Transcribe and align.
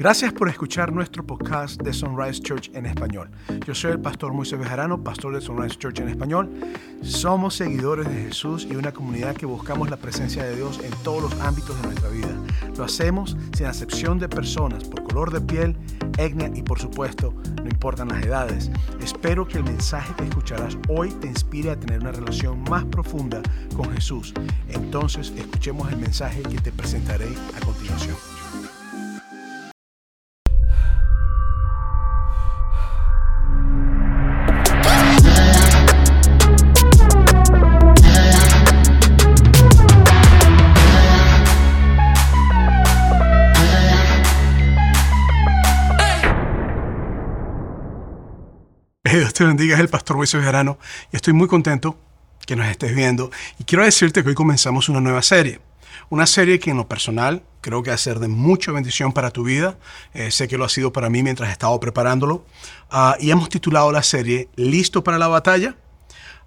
Gracias 0.00 0.32
por 0.32 0.48
escuchar 0.48 0.94
nuestro 0.94 1.26
podcast 1.26 1.78
de 1.82 1.92
Sunrise 1.92 2.40
Church 2.40 2.70
en 2.72 2.86
español. 2.86 3.30
Yo 3.66 3.74
soy 3.74 3.90
el 3.90 4.00
pastor 4.00 4.32
Moisés 4.32 4.58
Bejarano, 4.58 5.04
pastor 5.04 5.34
de 5.34 5.42
Sunrise 5.42 5.76
Church 5.76 6.00
en 6.00 6.08
español. 6.08 6.50
Somos 7.02 7.56
seguidores 7.56 8.08
de 8.08 8.22
Jesús 8.22 8.66
y 8.70 8.76
una 8.76 8.92
comunidad 8.92 9.36
que 9.36 9.44
buscamos 9.44 9.90
la 9.90 9.98
presencia 9.98 10.42
de 10.42 10.56
Dios 10.56 10.80
en 10.82 10.90
todos 11.04 11.24
los 11.24 11.40
ámbitos 11.42 11.76
de 11.76 11.86
nuestra 11.86 12.08
vida. 12.08 12.34
Lo 12.78 12.84
hacemos 12.84 13.36
sin 13.52 13.66
acepción 13.66 14.18
de 14.18 14.30
personas, 14.30 14.84
por 14.84 15.02
color 15.02 15.32
de 15.32 15.42
piel, 15.42 15.76
etnia 16.16 16.50
y 16.54 16.62
por 16.62 16.80
supuesto, 16.80 17.34
no 17.62 17.68
importan 17.68 18.08
las 18.08 18.24
edades. 18.24 18.70
Espero 19.02 19.46
que 19.46 19.58
el 19.58 19.64
mensaje 19.64 20.14
que 20.16 20.24
escucharás 20.24 20.78
hoy 20.88 21.10
te 21.10 21.26
inspire 21.26 21.72
a 21.72 21.78
tener 21.78 22.00
una 22.00 22.12
relación 22.12 22.62
más 22.70 22.86
profunda 22.86 23.42
con 23.76 23.92
Jesús. 23.92 24.32
Entonces, 24.70 25.30
escuchemos 25.36 25.92
el 25.92 25.98
mensaje 25.98 26.40
que 26.40 26.58
te 26.58 26.72
presentaré 26.72 27.28
a 27.54 27.62
continuación. 27.62 28.16
Te 49.40 49.46
bendiga, 49.46 49.80
el 49.80 49.88
pastor 49.88 50.18
Moisés 50.18 50.44
Verano 50.44 50.78
y 51.10 51.16
estoy 51.16 51.32
muy 51.32 51.48
contento 51.48 51.98
que 52.44 52.56
nos 52.56 52.66
estés 52.66 52.94
viendo 52.94 53.30
y 53.58 53.64
quiero 53.64 53.86
decirte 53.86 54.22
que 54.22 54.28
hoy 54.28 54.34
comenzamos 54.34 54.90
una 54.90 55.00
nueva 55.00 55.22
serie. 55.22 55.62
Una 56.10 56.26
serie 56.26 56.58
que 56.58 56.72
en 56.72 56.76
lo 56.76 56.86
personal 56.86 57.42
creo 57.62 57.82
que 57.82 57.88
va 57.88 57.94
a 57.94 57.98
ser 57.98 58.18
de 58.18 58.28
mucha 58.28 58.70
bendición 58.70 59.14
para 59.14 59.30
tu 59.30 59.44
vida. 59.44 59.78
Eh, 60.12 60.30
sé 60.30 60.46
que 60.46 60.58
lo 60.58 60.66
ha 60.66 60.68
sido 60.68 60.92
para 60.92 61.08
mí 61.08 61.22
mientras 61.22 61.48
he 61.48 61.52
estado 61.52 61.80
preparándolo. 61.80 62.44
Ah, 62.90 63.16
y 63.18 63.30
hemos 63.30 63.48
titulado 63.48 63.90
la 63.92 64.02
serie 64.02 64.50
Listo 64.56 65.02
para 65.02 65.16
la 65.16 65.28
batalla. 65.28 65.74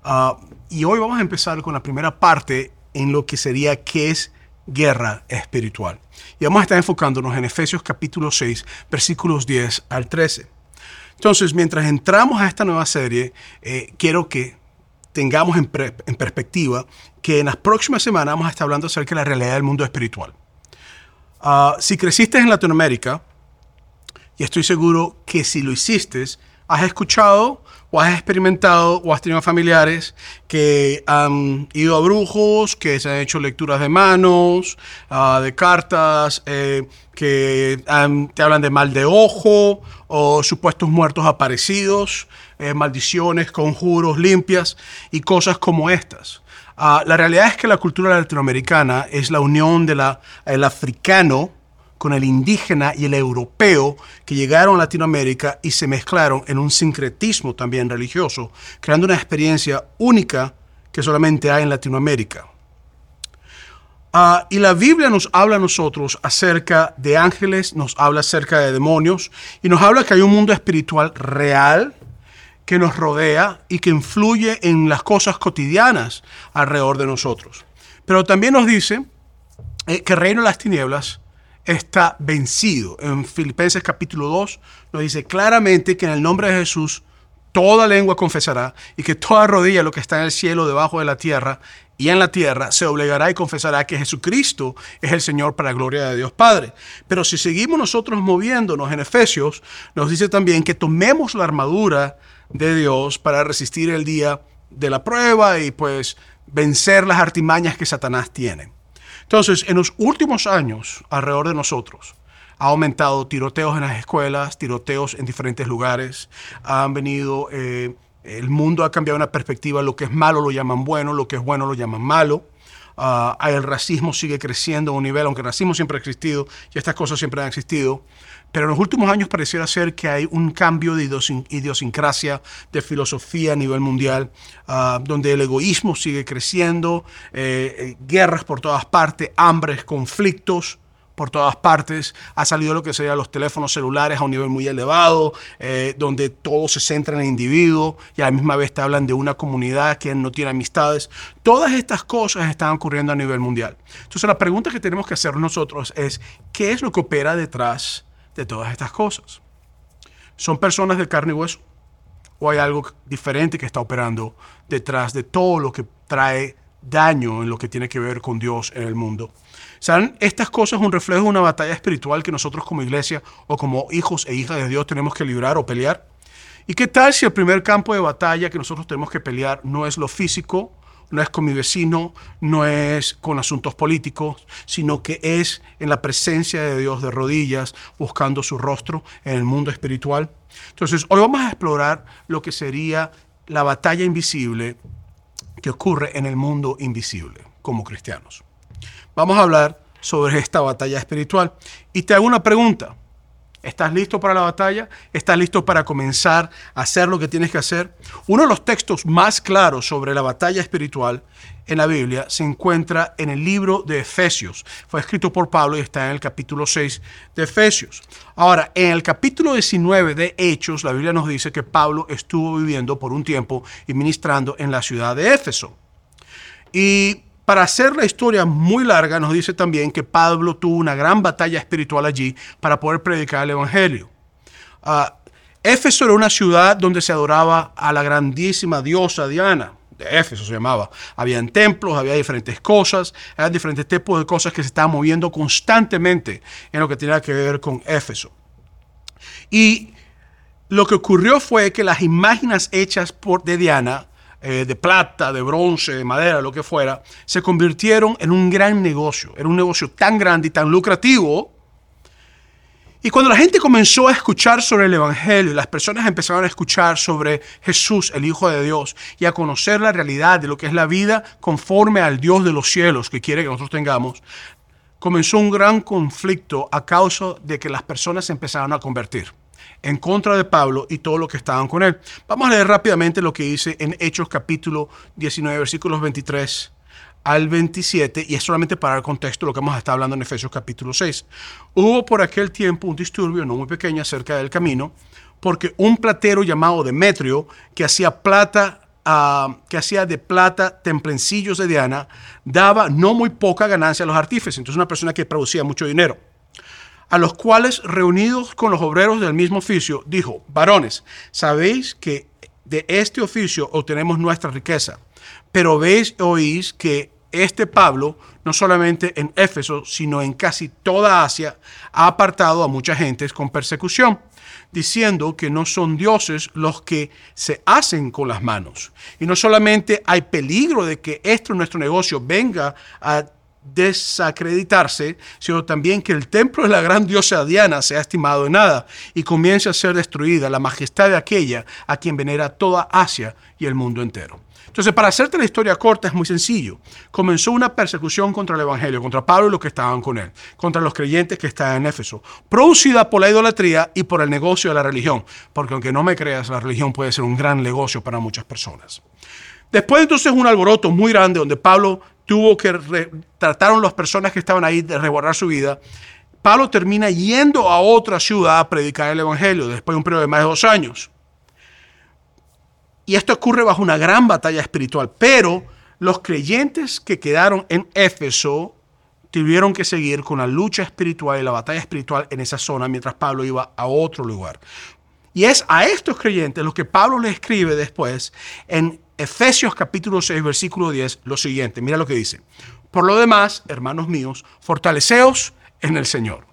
Ah, 0.04 0.38
y 0.70 0.84
hoy 0.84 1.00
vamos 1.00 1.18
a 1.18 1.22
empezar 1.22 1.64
con 1.64 1.74
la 1.74 1.82
primera 1.82 2.20
parte 2.20 2.72
en 2.94 3.12
lo 3.12 3.26
que 3.26 3.38
sería 3.38 3.84
qué 3.84 4.12
es 4.12 4.32
guerra 4.68 5.24
espiritual. 5.30 6.00
Y 6.40 6.46
vamos 6.46 6.60
a 6.60 6.64
estar 6.64 6.78
enfocándonos 6.78 7.36
en 7.36 7.44
Efesios 7.44 7.82
capítulo 7.82 8.30
6, 8.30 8.64
versículos 8.92 9.48
10 9.48 9.86
al 9.90 10.08
13. 10.08 10.53
Entonces, 11.16 11.54
mientras 11.54 11.86
entramos 11.86 12.42
a 12.42 12.48
esta 12.48 12.66
nueva 12.66 12.86
serie, 12.86 13.34
eh, 13.62 13.94
quiero 13.98 14.28
que 14.28 14.58
tengamos 15.14 15.58
en, 15.58 15.68
perspectiva 15.68 16.86
que 17.22 17.40
en 17.40 17.46
las 17.46 17.56
próximas 17.56 18.04
semanas 18.04 18.34
vamos 18.34 18.48
a 18.48 18.50
estar 18.50 18.66
hablando 18.66 18.88
acerca 18.88 19.16
de 19.16 19.22
la 19.22 19.24
realidad 19.24 19.54
del 19.54 19.64
mundo 19.64 19.84
espiritual. 19.84 20.34
Ah, 21.40 21.76
si 21.80 21.98
creciste 21.98 22.38
en 22.40 22.50
Latinoamérica, 22.50 23.22
y 24.38 24.44
estoy 24.44 24.64
seguro 24.64 25.18
que 25.26 25.44
si 25.44 25.62
lo 25.62 25.72
hiciste, 25.72 26.24
has 26.68 26.84
escuchado 26.84 27.63
o 27.96 28.02
has 28.02 28.14
experimentado 28.16 29.04
o 29.06 29.14
has 29.14 29.22
tenido 29.22 29.40
familiares 29.40 30.16
que 30.48 31.04
han 31.06 31.70
ido 31.74 31.96
a 31.96 32.00
brujos, 32.00 32.76
que 32.76 33.00
se 33.00 33.08
han 33.08 33.18
hecho 33.18 33.40
lecturas 33.40 33.80
de 33.80 33.88
manos, 33.88 34.80
ah, 35.12 35.40
de 35.44 35.54
cartas, 35.54 36.42
eh, 36.48 36.88
que 37.14 37.84
te 38.34 38.42
hablan 38.42 38.64
de 38.64 38.72
mal 38.72 38.94
de 38.94 39.06
ojo 39.06 39.84
o 40.08 40.42
supuestos 40.42 40.90
muertos 40.90 41.28
aparecidos, 41.28 42.28
eh, 42.58 42.74
maldiciones, 42.74 43.52
conjuros, 43.52 44.18
limpias 44.18 44.76
y 45.12 45.22
cosas 45.22 45.60
como 45.60 45.92
estas. 45.92 46.42
Ah, 46.76 47.04
la 47.06 47.16
realidad 47.16 47.46
es 47.46 47.58
que 47.58 47.68
la 47.68 47.78
cultura 47.78 48.20
latinoamericana 48.20 49.06
es 49.12 49.30
la 49.30 49.40
unión 49.40 49.86
del 49.86 50.00
africano, 50.64 51.52
con 51.98 52.14
el 52.14 52.24
indígena 52.24 52.94
y 52.96 53.06
el 53.06 53.14
europeo 53.14 53.98
que 54.26 54.36
llegaron 54.36 54.76
a 54.76 54.80
Latinoamérica 54.80 55.60
y 55.62 55.72
se 55.72 55.88
mezclaron 55.88 56.44
en 56.48 56.58
un 56.58 56.70
sincretismo 56.70 57.56
también 57.56 57.90
religioso, 57.90 58.52
creando 58.82 59.06
una 59.06 59.16
experiencia 59.16 59.86
única 59.98 60.54
que 60.92 61.02
solamente 61.02 61.50
hay 61.50 61.64
en 61.64 61.70
Latinoamérica. 61.70 62.48
Ah, 64.16 64.46
y 64.52 64.60
la 64.60 64.74
Biblia 64.74 65.10
nos 65.10 65.28
habla 65.34 65.56
a 65.56 65.60
nosotros 65.60 66.20
acerca 66.22 66.94
de 66.98 67.18
ángeles, 67.18 67.76
nos 67.76 67.96
habla 67.98 68.20
acerca 68.20 68.60
de 68.60 68.72
demonios 68.72 69.32
y 69.64 69.70
nos 69.70 69.82
habla 69.82 70.04
que 70.04 70.14
hay 70.14 70.22
un 70.22 70.30
mundo 70.30 70.54
espiritual 70.54 71.16
real 71.16 71.96
que 72.66 72.78
nos 72.78 72.96
rodea 72.96 73.62
y 73.70 73.80
que 73.80 73.90
influye 73.90 74.60
en 74.62 74.88
las 74.88 75.02
cosas 75.02 75.40
cotidianas 75.40 76.24
alrededor 76.54 77.00
de 77.00 77.08
nosotros. 77.08 77.66
Pero 78.06 78.24
también 78.24 78.54
nos 78.54 78.68
dice 78.68 79.04
eh, 79.88 80.04
que 80.04 80.16
reino 80.16 80.42
de 80.42 80.46
las 80.46 80.60
tinieblas 80.60 81.20
está 81.66 82.16
vencido. 82.20 82.98
En 83.00 83.26
Filipenses 83.26 83.84
capítulo 83.84 84.28
2 84.28 84.60
nos 84.92 85.02
dice 85.02 85.24
claramente 85.24 85.98
que 85.98 86.06
en 86.06 86.12
el 86.12 86.22
nombre 86.22 86.52
de 86.52 86.60
Jesús 86.60 87.04
toda 87.52 87.88
lengua 87.88 88.16
confesará 88.16 88.74
y 88.98 89.04
que 89.04 89.16
toda 89.16 89.48
rodilla, 89.48 89.84
lo 89.84 89.92
que 89.92 90.00
está 90.00 90.18
en 90.18 90.26
el 90.26 90.32
cielo, 90.32 90.68
debajo 90.68 91.00
de 91.00 91.06
la 91.06 91.18
tierra 91.18 91.60
y 91.98 92.10
en 92.10 92.20
la 92.20 92.32
tierra, 92.32 92.72
se 92.72 92.86
obligará 92.86 93.30
y 93.30 93.36
confesará 93.36 93.86
que 93.86 93.98
Jesucristo 93.98 94.76
es 95.02 95.12
el 95.12 95.22
Señor 95.22 95.56
para 95.56 95.70
la 95.70 95.76
gloria 95.76 96.10
de 96.10 96.18
Dios 96.18 96.32
Padre. 96.32 96.74
Pero 97.08 97.24
si 97.24 97.38
seguimos 97.38 97.78
nosotros 97.78 98.20
moviéndonos 98.20 98.92
en 98.92 99.00
Efesios, 99.00 99.62
nos 99.96 100.10
dice 100.10 100.28
también 100.28 100.64
que 100.64 100.74
tomemos 100.74 101.36
la 101.36 101.44
armadura 101.44 102.18
de 102.50 102.76
Dios 102.76 103.20
para 103.20 103.44
resistir 103.44 103.90
el 103.92 104.04
día 104.04 104.42
de 104.72 104.90
la 104.90 105.04
prueba 105.04 105.60
y 105.60 105.72
pues 105.72 106.18
vencer 106.48 107.06
las 107.06 107.20
artimañas 107.20 107.78
que 107.78 107.86
Satanás 107.86 108.32
tiene. 108.32 108.72
Entonces, 109.34 109.66
en 109.68 109.78
los 109.78 109.96
últimos 109.98 110.46
años, 110.46 111.04
alrededor 111.10 111.48
de 111.48 111.56
nosotros, 111.56 112.14
ha 112.60 112.68
aumentado 112.68 113.26
tiroteos 113.26 113.74
en 113.76 113.82
las 113.82 113.98
escuelas, 113.98 114.60
tiroteos 114.60 115.16
en 115.16 115.26
diferentes 115.26 115.66
lugares, 115.66 116.30
han 116.64 116.94
venido, 116.94 117.48
eh, 117.52 117.96
el 118.24 118.52
mundo 118.52 118.84
ha 118.84 118.92
cambiado 118.92 119.16
una 119.16 119.32
perspectiva, 119.32 119.82
lo 119.82 119.96
que 119.96 120.04
es 120.04 120.12
malo 120.12 120.40
lo 120.40 120.52
llaman 120.52 120.84
bueno, 120.84 121.14
lo 121.14 121.28
que 121.28 121.38
es 121.38 121.42
bueno 121.42 121.66
lo 121.66 121.74
llaman 121.74 122.02
malo. 122.02 122.44
Uh, 122.96 123.34
el 123.48 123.64
racismo 123.64 124.14
sigue 124.14 124.38
creciendo 124.38 124.92
a 124.92 124.94
un 124.94 125.02
nivel, 125.02 125.26
aunque 125.26 125.42
el 125.42 125.46
racismo 125.46 125.74
siempre 125.74 125.98
ha 125.98 126.02
existido 126.02 126.46
y 126.72 126.78
estas 126.78 126.94
cosas 126.94 127.18
siempre 127.18 127.42
han 127.42 127.48
existido, 127.48 128.04
pero 128.54 128.68
en 128.68 128.70
los 128.70 128.80
últimos 128.80 129.10
años 129.10 129.28
pareciera 129.28 129.66
ser 129.66 129.96
que 129.96 130.08
hay 130.08 130.28
un 130.30 130.52
cambio 130.52 130.94
de 130.94 131.10
idiosincrasia, 131.50 132.40
de 132.72 132.82
filosofía 132.84 133.54
a 133.54 133.56
nivel 133.56 133.80
mundial, 133.80 134.30
ah, 134.68 135.00
donde 135.04 135.32
el 135.32 135.42
egoísmo 135.42 135.96
sigue 135.96 136.24
creciendo, 136.24 137.04
eh, 137.34 137.76
eh, 137.78 137.98
guerras 138.08 138.44
por 138.44 138.62
todas 138.62 138.86
partes, 138.86 139.32
hambres, 139.38 139.84
conflictos 139.84 140.78
por 141.16 141.32
todas 141.32 141.56
partes. 141.56 142.14
Ha 142.36 142.46
salido 142.46 142.76
lo 142.76 142.84
que 142.84 142.94
serían 142.94 143.18
los 143.18 143.32
teléfonos 143.32 143.74
celulares 143.74 144.20
a 144.20 144.24
un 144.24 144.30
nivel 144.30 144.50
muy 144.50 144.68
elevado, 144.68 145.34
eh, 145.58 145.96
donde 145.98 146.30
todo 146.30 146.68
se 146.68 146.80
centra 146.80 147.16
en 147.16 147.22
el 147.22 147.28
individuo 147.28 147.98
y 148.16 148.22
a 148.22 148.26
la 148.26 148.32
misma 148.32 148.56
vez 148.56 148.72
te 148.72 148.82
hablan 148.82 149.08
de 149.08 149.14
una 149.14 149.34
comunidad 149.34 149.98
que 149.98 150.14
no 150.14 150.32
tiene 150.32 150.52
amistades. 150.52 151.10
Todas 151.42 151.72
estas 151.72 152.04
cosas 152.04 152.52
están 152.52 152.74
ocurriendo 152.74 153.12
a 153.14 153.16
nivel 153.16 153.40
mundial. 153.40 153.78
Entonces 154.04 154.28
la 154.28 154.38
pregunta 154.38 154.70
que 154.70 154.80
tenemos 154.80 155.08
que 155.08 155.16
hacer 155.16 155.38
nosotros 155.38 155.92
es, 155.96 156.22
¿qué 156.52 156.72
es 156.72 156.84
lo 156.84 156.92
que 156.92 157.00
opera 157.00 157.36
detrás 157.36 158.06
de 158.36 158.46
todas 158.46 158.72
estas 158.72 158.92
cosas. 158.92 159.42
¿Son 160.36 160.58
personas 160.58 160.98
de 160.98 161.08
carne 161.08 161.34
y 161.34 161.36
hueso? 161.36 161.60
¿O 162.40 162.50
hay 162.50 162.58
algo 162.58 162.86
diferente 163.06 163.58
que 163.58 163.66
está 163.66 163.80
operando 163.80 164.36
detrás 164.68 165.14
de 165.14 165.24
todo 165.24 165.60
lo 165.60 165.72
que 165.72 165.86
trae 166.08 166.56
daño 166.82 167.44
en 167.44 167.50
lo 167.50 167.58
que 167.58 167.70
tiene 167.70 167.88
que 167.88 168.00
ver 168.00 168.22
con 168.22 168.40
Dios 168.40 168.72
en 168.76 168.84
el 168.84 168.96
mundo? 168.96 169.32
¿Saben? 169.80 170.18
Estas 170.20 170.50
cosas 170.50 170.80
un 170.80 170.92
reflejo 170.92 171.24
de 171.24 171.30
una 171.30 171.42
batalla 171.42 171.74
espiritual 171.74 172.24
que 172.24 172.32
nosotros 172.32 172.66
como 172.66 172.82
iglesia 172.82 173.22
o 173.48 173.58
como 173.58 173.88
hijos 173.92 174.26
e 174.28 174.34
hijas 174.34 174.58
de 174.58 174.68
Dios 174.68 174.88
tenemos 174.88 175.14
que 175.14 175.26
librar 175.26 175.58
o 175.58 175.66
pelear. 175.66 176.08
¿Y 176.66 176.74
qué 176.74 176.88
tal 176.88 177.14
si 177.14 177.26
el 177.26 177.34
primer 177.34 177.62
campo 177.62 177.94
de 177.94 178.00
batalla 178.00 178.50
que 178.50 178.58
nosotros 178.58 178.88
tenemos 178.88 179.10
que 179.10 179.20
pelear 179.20 179.60
no 179.64 179.86
es 179.86 179.98
lo 179.98 180.08
físico, 180.08 180.72
no 181.14 181.22
es 181.22 181.30
con 181.30 181.46
mi 181.46 181.54
vecino, 181.54 182.12
no 182.42 182.66
es 182.66 183.14
con 183.14 183.38
asuntos 183.38 183.76
políticos, 183.76 184.48
sino 184.66 185.04
que 185.04 185.20
es 185.22 185.62
en 185.80 185.90
la 185.90 186.02
presencia 186.02 186.60
de 186.60 186.76
Dios 186.80 187.04
de 187.04 187.12
rodillas, 187.12 187.76
buscando 188.00 188.42
su 188.42 188.58
rostro 188.58 189.04
en 189.24 189.36
el 189.36 189.44
mundo 189.44 189.70
espiritual. 189.70 190.32
Entonces, 190.70 191.06
hoy 191.10 191.20
vamos 191.20 191.40
a 191.42 191.50
explorar 191.50 192.04
lo 192.26 192.42
que 192.42 192.52
sería 192.52 193.12
la 193.46 193.62
batalla 193.62 194.04
invisible 194.04 194.76
que 195.62 195.70
ocurre 195.70 196.18
en 196.18 196.26
el 196.26 196.36
mundo 196.36 196.78
invisible 196.80 197.44
como 197.62 197.84
cristianos. 197.84 198.44
Vamos 199.16 199.38
a 199.38 199.44
hablar 199.44 199.84
sobre 200.02 200.40
esta 200.40 200.62
batalla 200.62 200.98
espiritual. 200.98 201.54
Y 201.94 202.02
te 202.02 202.16
hago 202.16 202.26
una 202.26 202.42
pregunta. 202.42 202.96
¿Estás 203.64 203.94
listo 203.94 204.20
para 204.20 204.34
la 204.34 204.42
batalla? 204.42 204.90
¿Estás 205.14 205.38
listo 205.38 205.64
para 205.64 205.86
comenzar 205.86 206.50
a 206.76 206.82
hacer 206.82 207.08
lo 207.08 207.18
que 207.18 207.30
tienes 207.30 207.50
que 207.50 207.58
hacer? 207.58 207.96
Uno 208.28 208.44
de 208.44 208.50
los 208.50 208.66
textos 208.66 209.06
más 209.06 209.40
claros 209.40 209.88
sobre 209.88 210.14
la 210.14 210.22
batalla 210.22 210.60
espiritual 210.60 211.24
en 211.66 211.78
la 211.78 211.86
Biblia 211.86 212.26
se 212.28 212.44
encuentra 212.44 213.16
en 213.18 213.30
el 213.30 213.42
libro 213.42 213.82
de 213.88 214.02
Efesios. 214.02 214.66
Fue 214.90 215.00
escrito 215.00 215.32
por 215.32 215.50
Pablo 215.50 215.78
y 215.78 215.80
está 215.80 216.08
en 216.08 216.12
el 216.12 216.20
capítulo 216.20 216.66
6 216.66 217.02
de 217.36 217.44
Efesios. 217.44 218.04
Ahora, 218.36 218.74
en 218.76 218.92
el 218.92 219.02
capítulo 219.02 219.54
19 219.54 220.14
de 220.14 220.36
Hechos, 220.38 220.84
la 220.84 220.92
Biblia 220.92 221.14
nos 221.14 221.30
dice 221.30 221.54
que 221.54 221.64
Pablo 221.64 222.06
estuvo 222.10 222.58
viviendo 222.58 223.00
por 223.00 223.14
un 223.14 223.24
tiempo 223.24 223.64
y 223.88 223.94
ministrando 223.94 224.58
en 224.60 224.72
la 224.72 224.82
ciudad 224.82 225.16
de 225.16 225.34
Éfeso. 225.34 225.78
Y 226.74 227.24
para 227.46 227.64
hacer 227.64 227.96
la 227.96 228.06
historia 228.06 228.46
muy 228.46 228.84
larga, 228.84 229.20
nos 229.20 229.34
dice 229.34 229.54
también 229.54 229.92
que 229.92 230.04
Pablo 230.04 230.56
tuvo 230.56 230.78
una 230.78 230.96
gran 230.96 231.22
batalla 231.22 231.60
espiritual 231.60 232.06
allí 232.06 232.36
para 232.60 232.80
poder 232.80 233.04
predicar 233.04 233.44
el 233.44 233.52
Evangelio. 233.52 234.10
Ah, 234.82 235.18
Éfeso 235.62 236.06
era 236.06 236.14
una 236.14 236.30
ciudad 236.30 236.76
donde 236.76 237.02
se 237.02 237.14
adoraba 237.14 237.74
a 237.76 237.94
la 237.94 238.04
grandísima 238.04 238.82
diosa 238.82 239.28
Diana. 239.28 239.74
De 239.98 240.20
Éfeso 240.20 240.44
se 240.44 240.52
llamaba. 240.54 240.90
Habían 241.16 241.50
templos, 241.50 241.98
había 241.98 242.14
diferentes 242.14 242.60
cosas, 242.60 243.14
eran 243.38 243.52
diferentes 243.52 243.88
tipos 243.88 244.20
de 244.20 244.26
cosas 244.26 244.52
que 244.52 244.62
se 244.62 244.68
estaban 244.68 244.92
moviendo 244.92 245.32
constantemente 245.32 246.42
en 246.72 246.80
lo 246.80 246.88
que 246.88 246.98
tenía 246.98 247.22
que 247.22 247.34
ver 247.34 247.60
con 247.60 247.82
Éfeso. 247.86 248.32
Y 249.50 249.94
lo 250.70 250.86
que 250.86 250.96
ocurrió 250.96 251.40
fue 251.40 251.72
que 251.72 251.84
las 251.84 252.02
imágenes 252.02 252.70
hechas 252.72 253.14
por, 253.14 253.44
de 253.44 253.58
Diana 253.58 254.08
eh, 254.46 254.66
de 254.66 254.76
plata, 254.76 255.32
de 255.32 255.42
bronce, 255.42 255.94
de 255.94 256.04
madera, 256.04 256.42
lo 256.42 256.52
que 256.52 256.64
fuera, 256.64 257.02
se 257.24 257.42
convirtieron 257.42 258.18
en 258.20 258.30
un 258.30 258.50
gran 258.50 258.84
negocio. 258.84 259.34
Era 259.38 259.48
un 259.48 259.56
negocio 259.56 259.90
tan 259.92 260.18
grande 260.18 260.50
y 260.50 260.52
tan 260.52 260.70
lucrativo. 260.70 261.54
Y 263.02 263.10
cuando 263.10 263.30
la 263.30 263.38
gente 263.38 263.58
comenzó 263.58 264.10
a 264.10 264.12
escuchar 264.12 264.62
sobre 264.62 264.88
el 264.88 264.94
Evangelio 264.96 265.54
y 265.54 265.56
las 265.56 265.68
personas 265.68 266.06
empezaron 266.06 266.44
a 266.44 266.48
escuchar 266.48 266.98
sobre 266.98 267.42
Jesús, 267.62 268.12
el 268.14 268.26
Hijo 268.26 268.50
de 268.50 268.62
Dios, 268.66 268.98
y 269.18 269.24
a 269.24 269.32
conocer 269.32 269.80
la 269.80 269.94
realidad 269.94 270.42
de 270.42 270.50
lo 270.50 270.58
que 270.58 270.68
es 270.68 270.74
la 270.74 270.88
vida 270.88 271.24
conforme 271.40 272.02
al 272.02 272.20
Dios 272.20 272.44
de 272.44 272.52
los 272.52 272.70
cielos 272.70 273.10
que 273.10 273.22
quiere 273.22 273.44
que 273.44 273.48
nosotros 273.48 273.70
tengamos, 273.70 274.22
comenzó 275.00 275.38
un 275.38 275.52
gran 275.52 275.80
conflicto 275.80 276.68
a 276.70 276.86
causa 276.86 277.36
de 277.44 277.60
que 277.60 277.70
las 277.70 277.84
personas 277.84 278.26
se 278.26 278.34
empezaron 278.34 278.74
a 278.74 278.80
convertir 278.80 279.32
en 279.84 279.98
contra 279.98 280.36
de 280.36 280.46
Pablo 280.46 280.88
y 280.90 280.98
todo 280.98 281.18
lo 281.18 281.28
que 281.28 281.38
estaban 281.38 281.68
con 281.68 281.84
él. 281.84 282.00
Vamos 282.28 282.48
a 282.48 282.52
leer 282.52 282.68
rápidamente 282.68 283.22
lo 283.22 283.34
que 283.34 283.44
dice 283.44 283.76
en 283.80 283.96
Hechos 284.00 284.28
capítulo 284.30 284.90
19, 285.18 285.60
versículos 285.60 286.02
23 286.02 286.72
al 287.26 287.48
27, 287.48 288.26
y 288.28 288.36
es 288.36 288.44
solamente 288.44 288.76
para 288.76 288.98
el 288.98 289.04
contexto 289.04 289.46
lo 289.46 289.54
que 289.54 289.60
vamos 289.60 289.76
a 289.76 289.78
estar 289.78 289.94
hablando 289.94 290.16
en 290.16 290.22
Efesios 290.22 290.52
capítulo 290.52 290.94
6. 290.94 291.26
Hubo 291.74 292.06
por 292.06 292.22
aquel 292.22 292.52
tiempo 292.52 292.88
un 292.88 292.96
disturbio 292.96 293.46
no 293.46 293.56
muy 293.56 293.68
pequeño 293.68 294.04
cerca 294.04 294.38
del 294.38 294.50
camino, 294.50 294.94
porque 295.40 295.74
un 295.78 295.98
platero 295.98 296.44
llamado 296.44 296.84
Demetrio, 296.84 297.48
que 297.76 297.84
hacía 297.84 298.24
plata 298.24 298.80
Uh, 299.06 299.56
que 299.68 299.76
hacía 299.76 300.06
de 300.06 300.18
plata 300.18 300.82
templencillos 300.82 301.58
de 301.58 301.68
Diana, 301.68 302.08
daba 302.46 302.88
no 302.90 303.14
muy 303.14 303.32
poca 303.32 303.68
ganancia 303.68 304.04
a 304.04 304.06
los 304.06 304.16
artífices. 304.16 304.60
Entonces, 304.60 304.78
una 304.78 304.88
persona 304.88 305.14
que 305.14 305.26
producía 305.26 305.62
mucho 305.66 305.86
dinero 305.86 306.18
a 307.14 307.20
los 307.20 307.36
cuales 307.36 307.84
reunidos 307.84 308.56
con 308.56 308.72
los 308.72 308.82
obreros 308.82 309.22
del 309.22 309.36
mismo 309.36 309.60
oficio, 309.60 310.02
dijo, 310.08 310.44
varones, 310.48 311.04
sabéis 311.30 311.94
que 311.94 312.26
de 312.66 312.86
este 312.88 313.22
oficio 313.22 313.70
obtenemos 313.72 314.18
nuestra 314.18 314.50
riqueza, 314.50 314.98
pero 315.52 315.78
veis 315.78 316.16
oís 316.20 316.74
que 316.74 317.12
este 317.32 317.68
Pablo, 317.68 318.18
no 318.44 318.52
solamente 318.52 319.14
en 319.16 319.32
Éfeso, 319.36 319.86
sino 319.86 320.24
en 320.24 320.34
casi 320.34 320.70
toda 320.70 321.24
Asia, 321.24 321.56
ha 321.92 322.08
apartado 322.08 322.64
a 322.64 322.68
mucha 322.68 322.96
gente 322.96 323.30
con 323.30 323.52
persecución, 323.52 324.20
diciendo 324.72 325.38
que 325.38 325.52
no 325.52 325.68
son 325.68 325.98
dioses 325.98 326.50
los 326.56 326.82
que 326.82 327.12
se 327.36 327.62
hacen 327.68 328.10
con 328.10 328.28
las 328.28 328.42
manos. 328.42 328.92
Y 329.20 329.28
no 329.28 329.36
solamente 329.36 330.02
hay 330.08 330.24
peligro 330.24 330.84
de 330.84 331.00
que 331.00 331.22
esto, 331.24 331.54
nuestro 331.54 331.80
negocio, 331.80 332.20
venga 332.20 332.74
a 333.00 333.24
desacreditarse, 333.64 335.18
sino 335.40 335.64
también 335.66 336.02
que 336.02 336.12
el 336.12 336.28
templo 336.28 336.64
de 336.64 336.70
la 336.70 336.82
gran 336.82 337.08
diosa 337.08 337.46
Diana 337.46 337.82
sea 337.82 338.02
estimado 338.02 338.46
en 338.46 338.54
nada 338.54 338.86
y 339.14 339.24
comience 339.24 339.70
a 339.70 339.74
ser 339.74 339.96
destruida 339.96 340.50
la 340.50 340.60
majestad 340.60 341.10
de 341.10 341.16
aquella 341.16 341.66
a 341.88 341.98
quien 341.98 342.18
venera 342.18 342.50
toda 342.50 342.88
Asia 342.92 343.36
y 343.58 343.66
el 343.66 343.76
mundo 343.76 344.02
entero. 344.02 344.40
Entonces, 344.74 344.92
para 344.92 345.10
hacerte 345.10 345.38
la 345.38 345.46
historia 345.46 345.76
corta 345.76 346.08
es 346.08 346.16
muy 346.16 346.26
sencillo. 346.26 346.80
Comenzó 347.12 347.52
una 347.52 347.76
persecución 347.76 348.34
contra 348.34 348.56
el 348.56 348.62
Evangelio, 348.64 349.04
contra 349.04 349.24
Pablo 349.24 349.48
y 349.48 349.52
los 349.52 349.60
que 349.60 349.68
estaban 349.68 350.02
con 350.02 350.18
él, 350.18 350.32
contra 350.58 350.82
los 350.82 350.96
creyentes 350.96 351.38
que 351.38 351.46
estaban 351.46 351.78
en 351.78 351.86
Éfeso, 351.86 352.24
producida 352.50 353.08
por 353.08 353.22
la 353.22 353.30
idolatría 353.30 353.92
y 353.94 354.02
por 354.02 354.24
el 354.24 354.32
negocio 354.32 354.72
de 354.72 354.74
la 354.74 354.82
religión, 354.82 355.26
porque 355.54 355.76
aunque 355.76 355.92
no 355.92 356.02
me 356.02 356.16
creas, 356.16 356.50
la 356.50 356.60
religión 356.60 356.92
puede 356.92 357.12
ser 357.12 357.24
un 357.24 357.38
gran 357.38 357.62
negocio 357.62 358.02
para 358.02 358.18
muchas 358.18 358.46
personas. 358.46 359.04
Después 359.72 360.02
entonces 360.02 360.32
un 360.32 360.48
alboroto 360.48 360.90
muy 360.90 361.12
grande 361.12 361.38
donde 361.38 361.56
Pablo 361.56 362.02
tuvo 362.26 362.58
que 362.58 363.10
trataron 363.38 363.82
las 363.82 363.94
personas 363.94 364.32
que 364.32 364.40
estaban 364.40 364.64
ahí 364.64 364.82
de 364.82 364.98
resguardar 364.98 365.36
su 365.36 365.48
vida. 365.48 365.80
Pablo 366.42 366.70
termina 366.70 367.10
yendo 367.10 367.70
a 367.70 367.80
otra 367.80 368.20
ciudad 368.20 368.60
a 368.60 368.70
predicar 368.70 369.12
el 369.12 369.20
Evangelio 369.20 369.68
después 369.68 369.94
de 369.94 369.98
un 369.98 370.04
periodo 370.04 370.22
de 370.22 370.28
más 370.28 370.40
de 370.42 370.46
dos 370.46 370.64
años. 370.64 371.10
Y 373.06 373.16
esto 373.16 373.34
ocurre 373.34 373.64
bajo 373.64 373.82
una 373.82 373.98
gran 373.98 374.28
batalla 374.28 374.62
espiritual. 374.62 375.12
Pero 375.18 375.66
los 376.00 376.20
creyentes 376.20 377.00
que 377.00 377.20
quedaron 377.20 377.66
en 377.70 377.88
Éfeso 377.94 378.76
tuvieron 379.32 379.74
que 379.74 379.84
seguir 379.84 380.24
con 380.24 380.40
la 380.40 380.48
lucha 380.48 380.84
espiritual 380.84 381.40
y 381.40 381.44
la 381.44 381.52
batalla 381.52 381.80
espiritual 381.80 382.28
en 382.30 382.40
esa 382.40 382.58
zona 382.58 382.88
mientras 382.88 383.16
Pablo 383.16 383.44
iba 383.44 383.72
a 383.76 383.88
otro 383.88 384.24
lugar. 384.24 384.60
Y 385.34 385.46
es 385.46 385.66
a 385.68 385.86
estos 385.86 386.18
creyentes 386.18 386.64
los 386.64 386.74
que 386.74 386.86
Pablo 386.86 387.20
le 387.20 387.30
escribe 387.30 387.76
después 387.76 388.32
en 388.68 389.02
Efesios 389.18 389.76
capítulo 389.76 390.22
6, 390.22 390.44
versículo 390.44 390.92
10, 390.92 391.20
lo 391.24 391.38
siguiente. 391.38 391.82
Mira 391.82 391.98
lo 391.98 392.06
que 392.06 392.16
dice. 392.16 392.42
Por 392.92 393.06
lo 393.06 393.18
demás, 393.18 393.64
hermanos 393.68 394.08
míos, 394.08 394.46
fortaleceos 394.60 395.54
en 395.82 395.98
el 395.98 396.06
Señor 396.06 396.46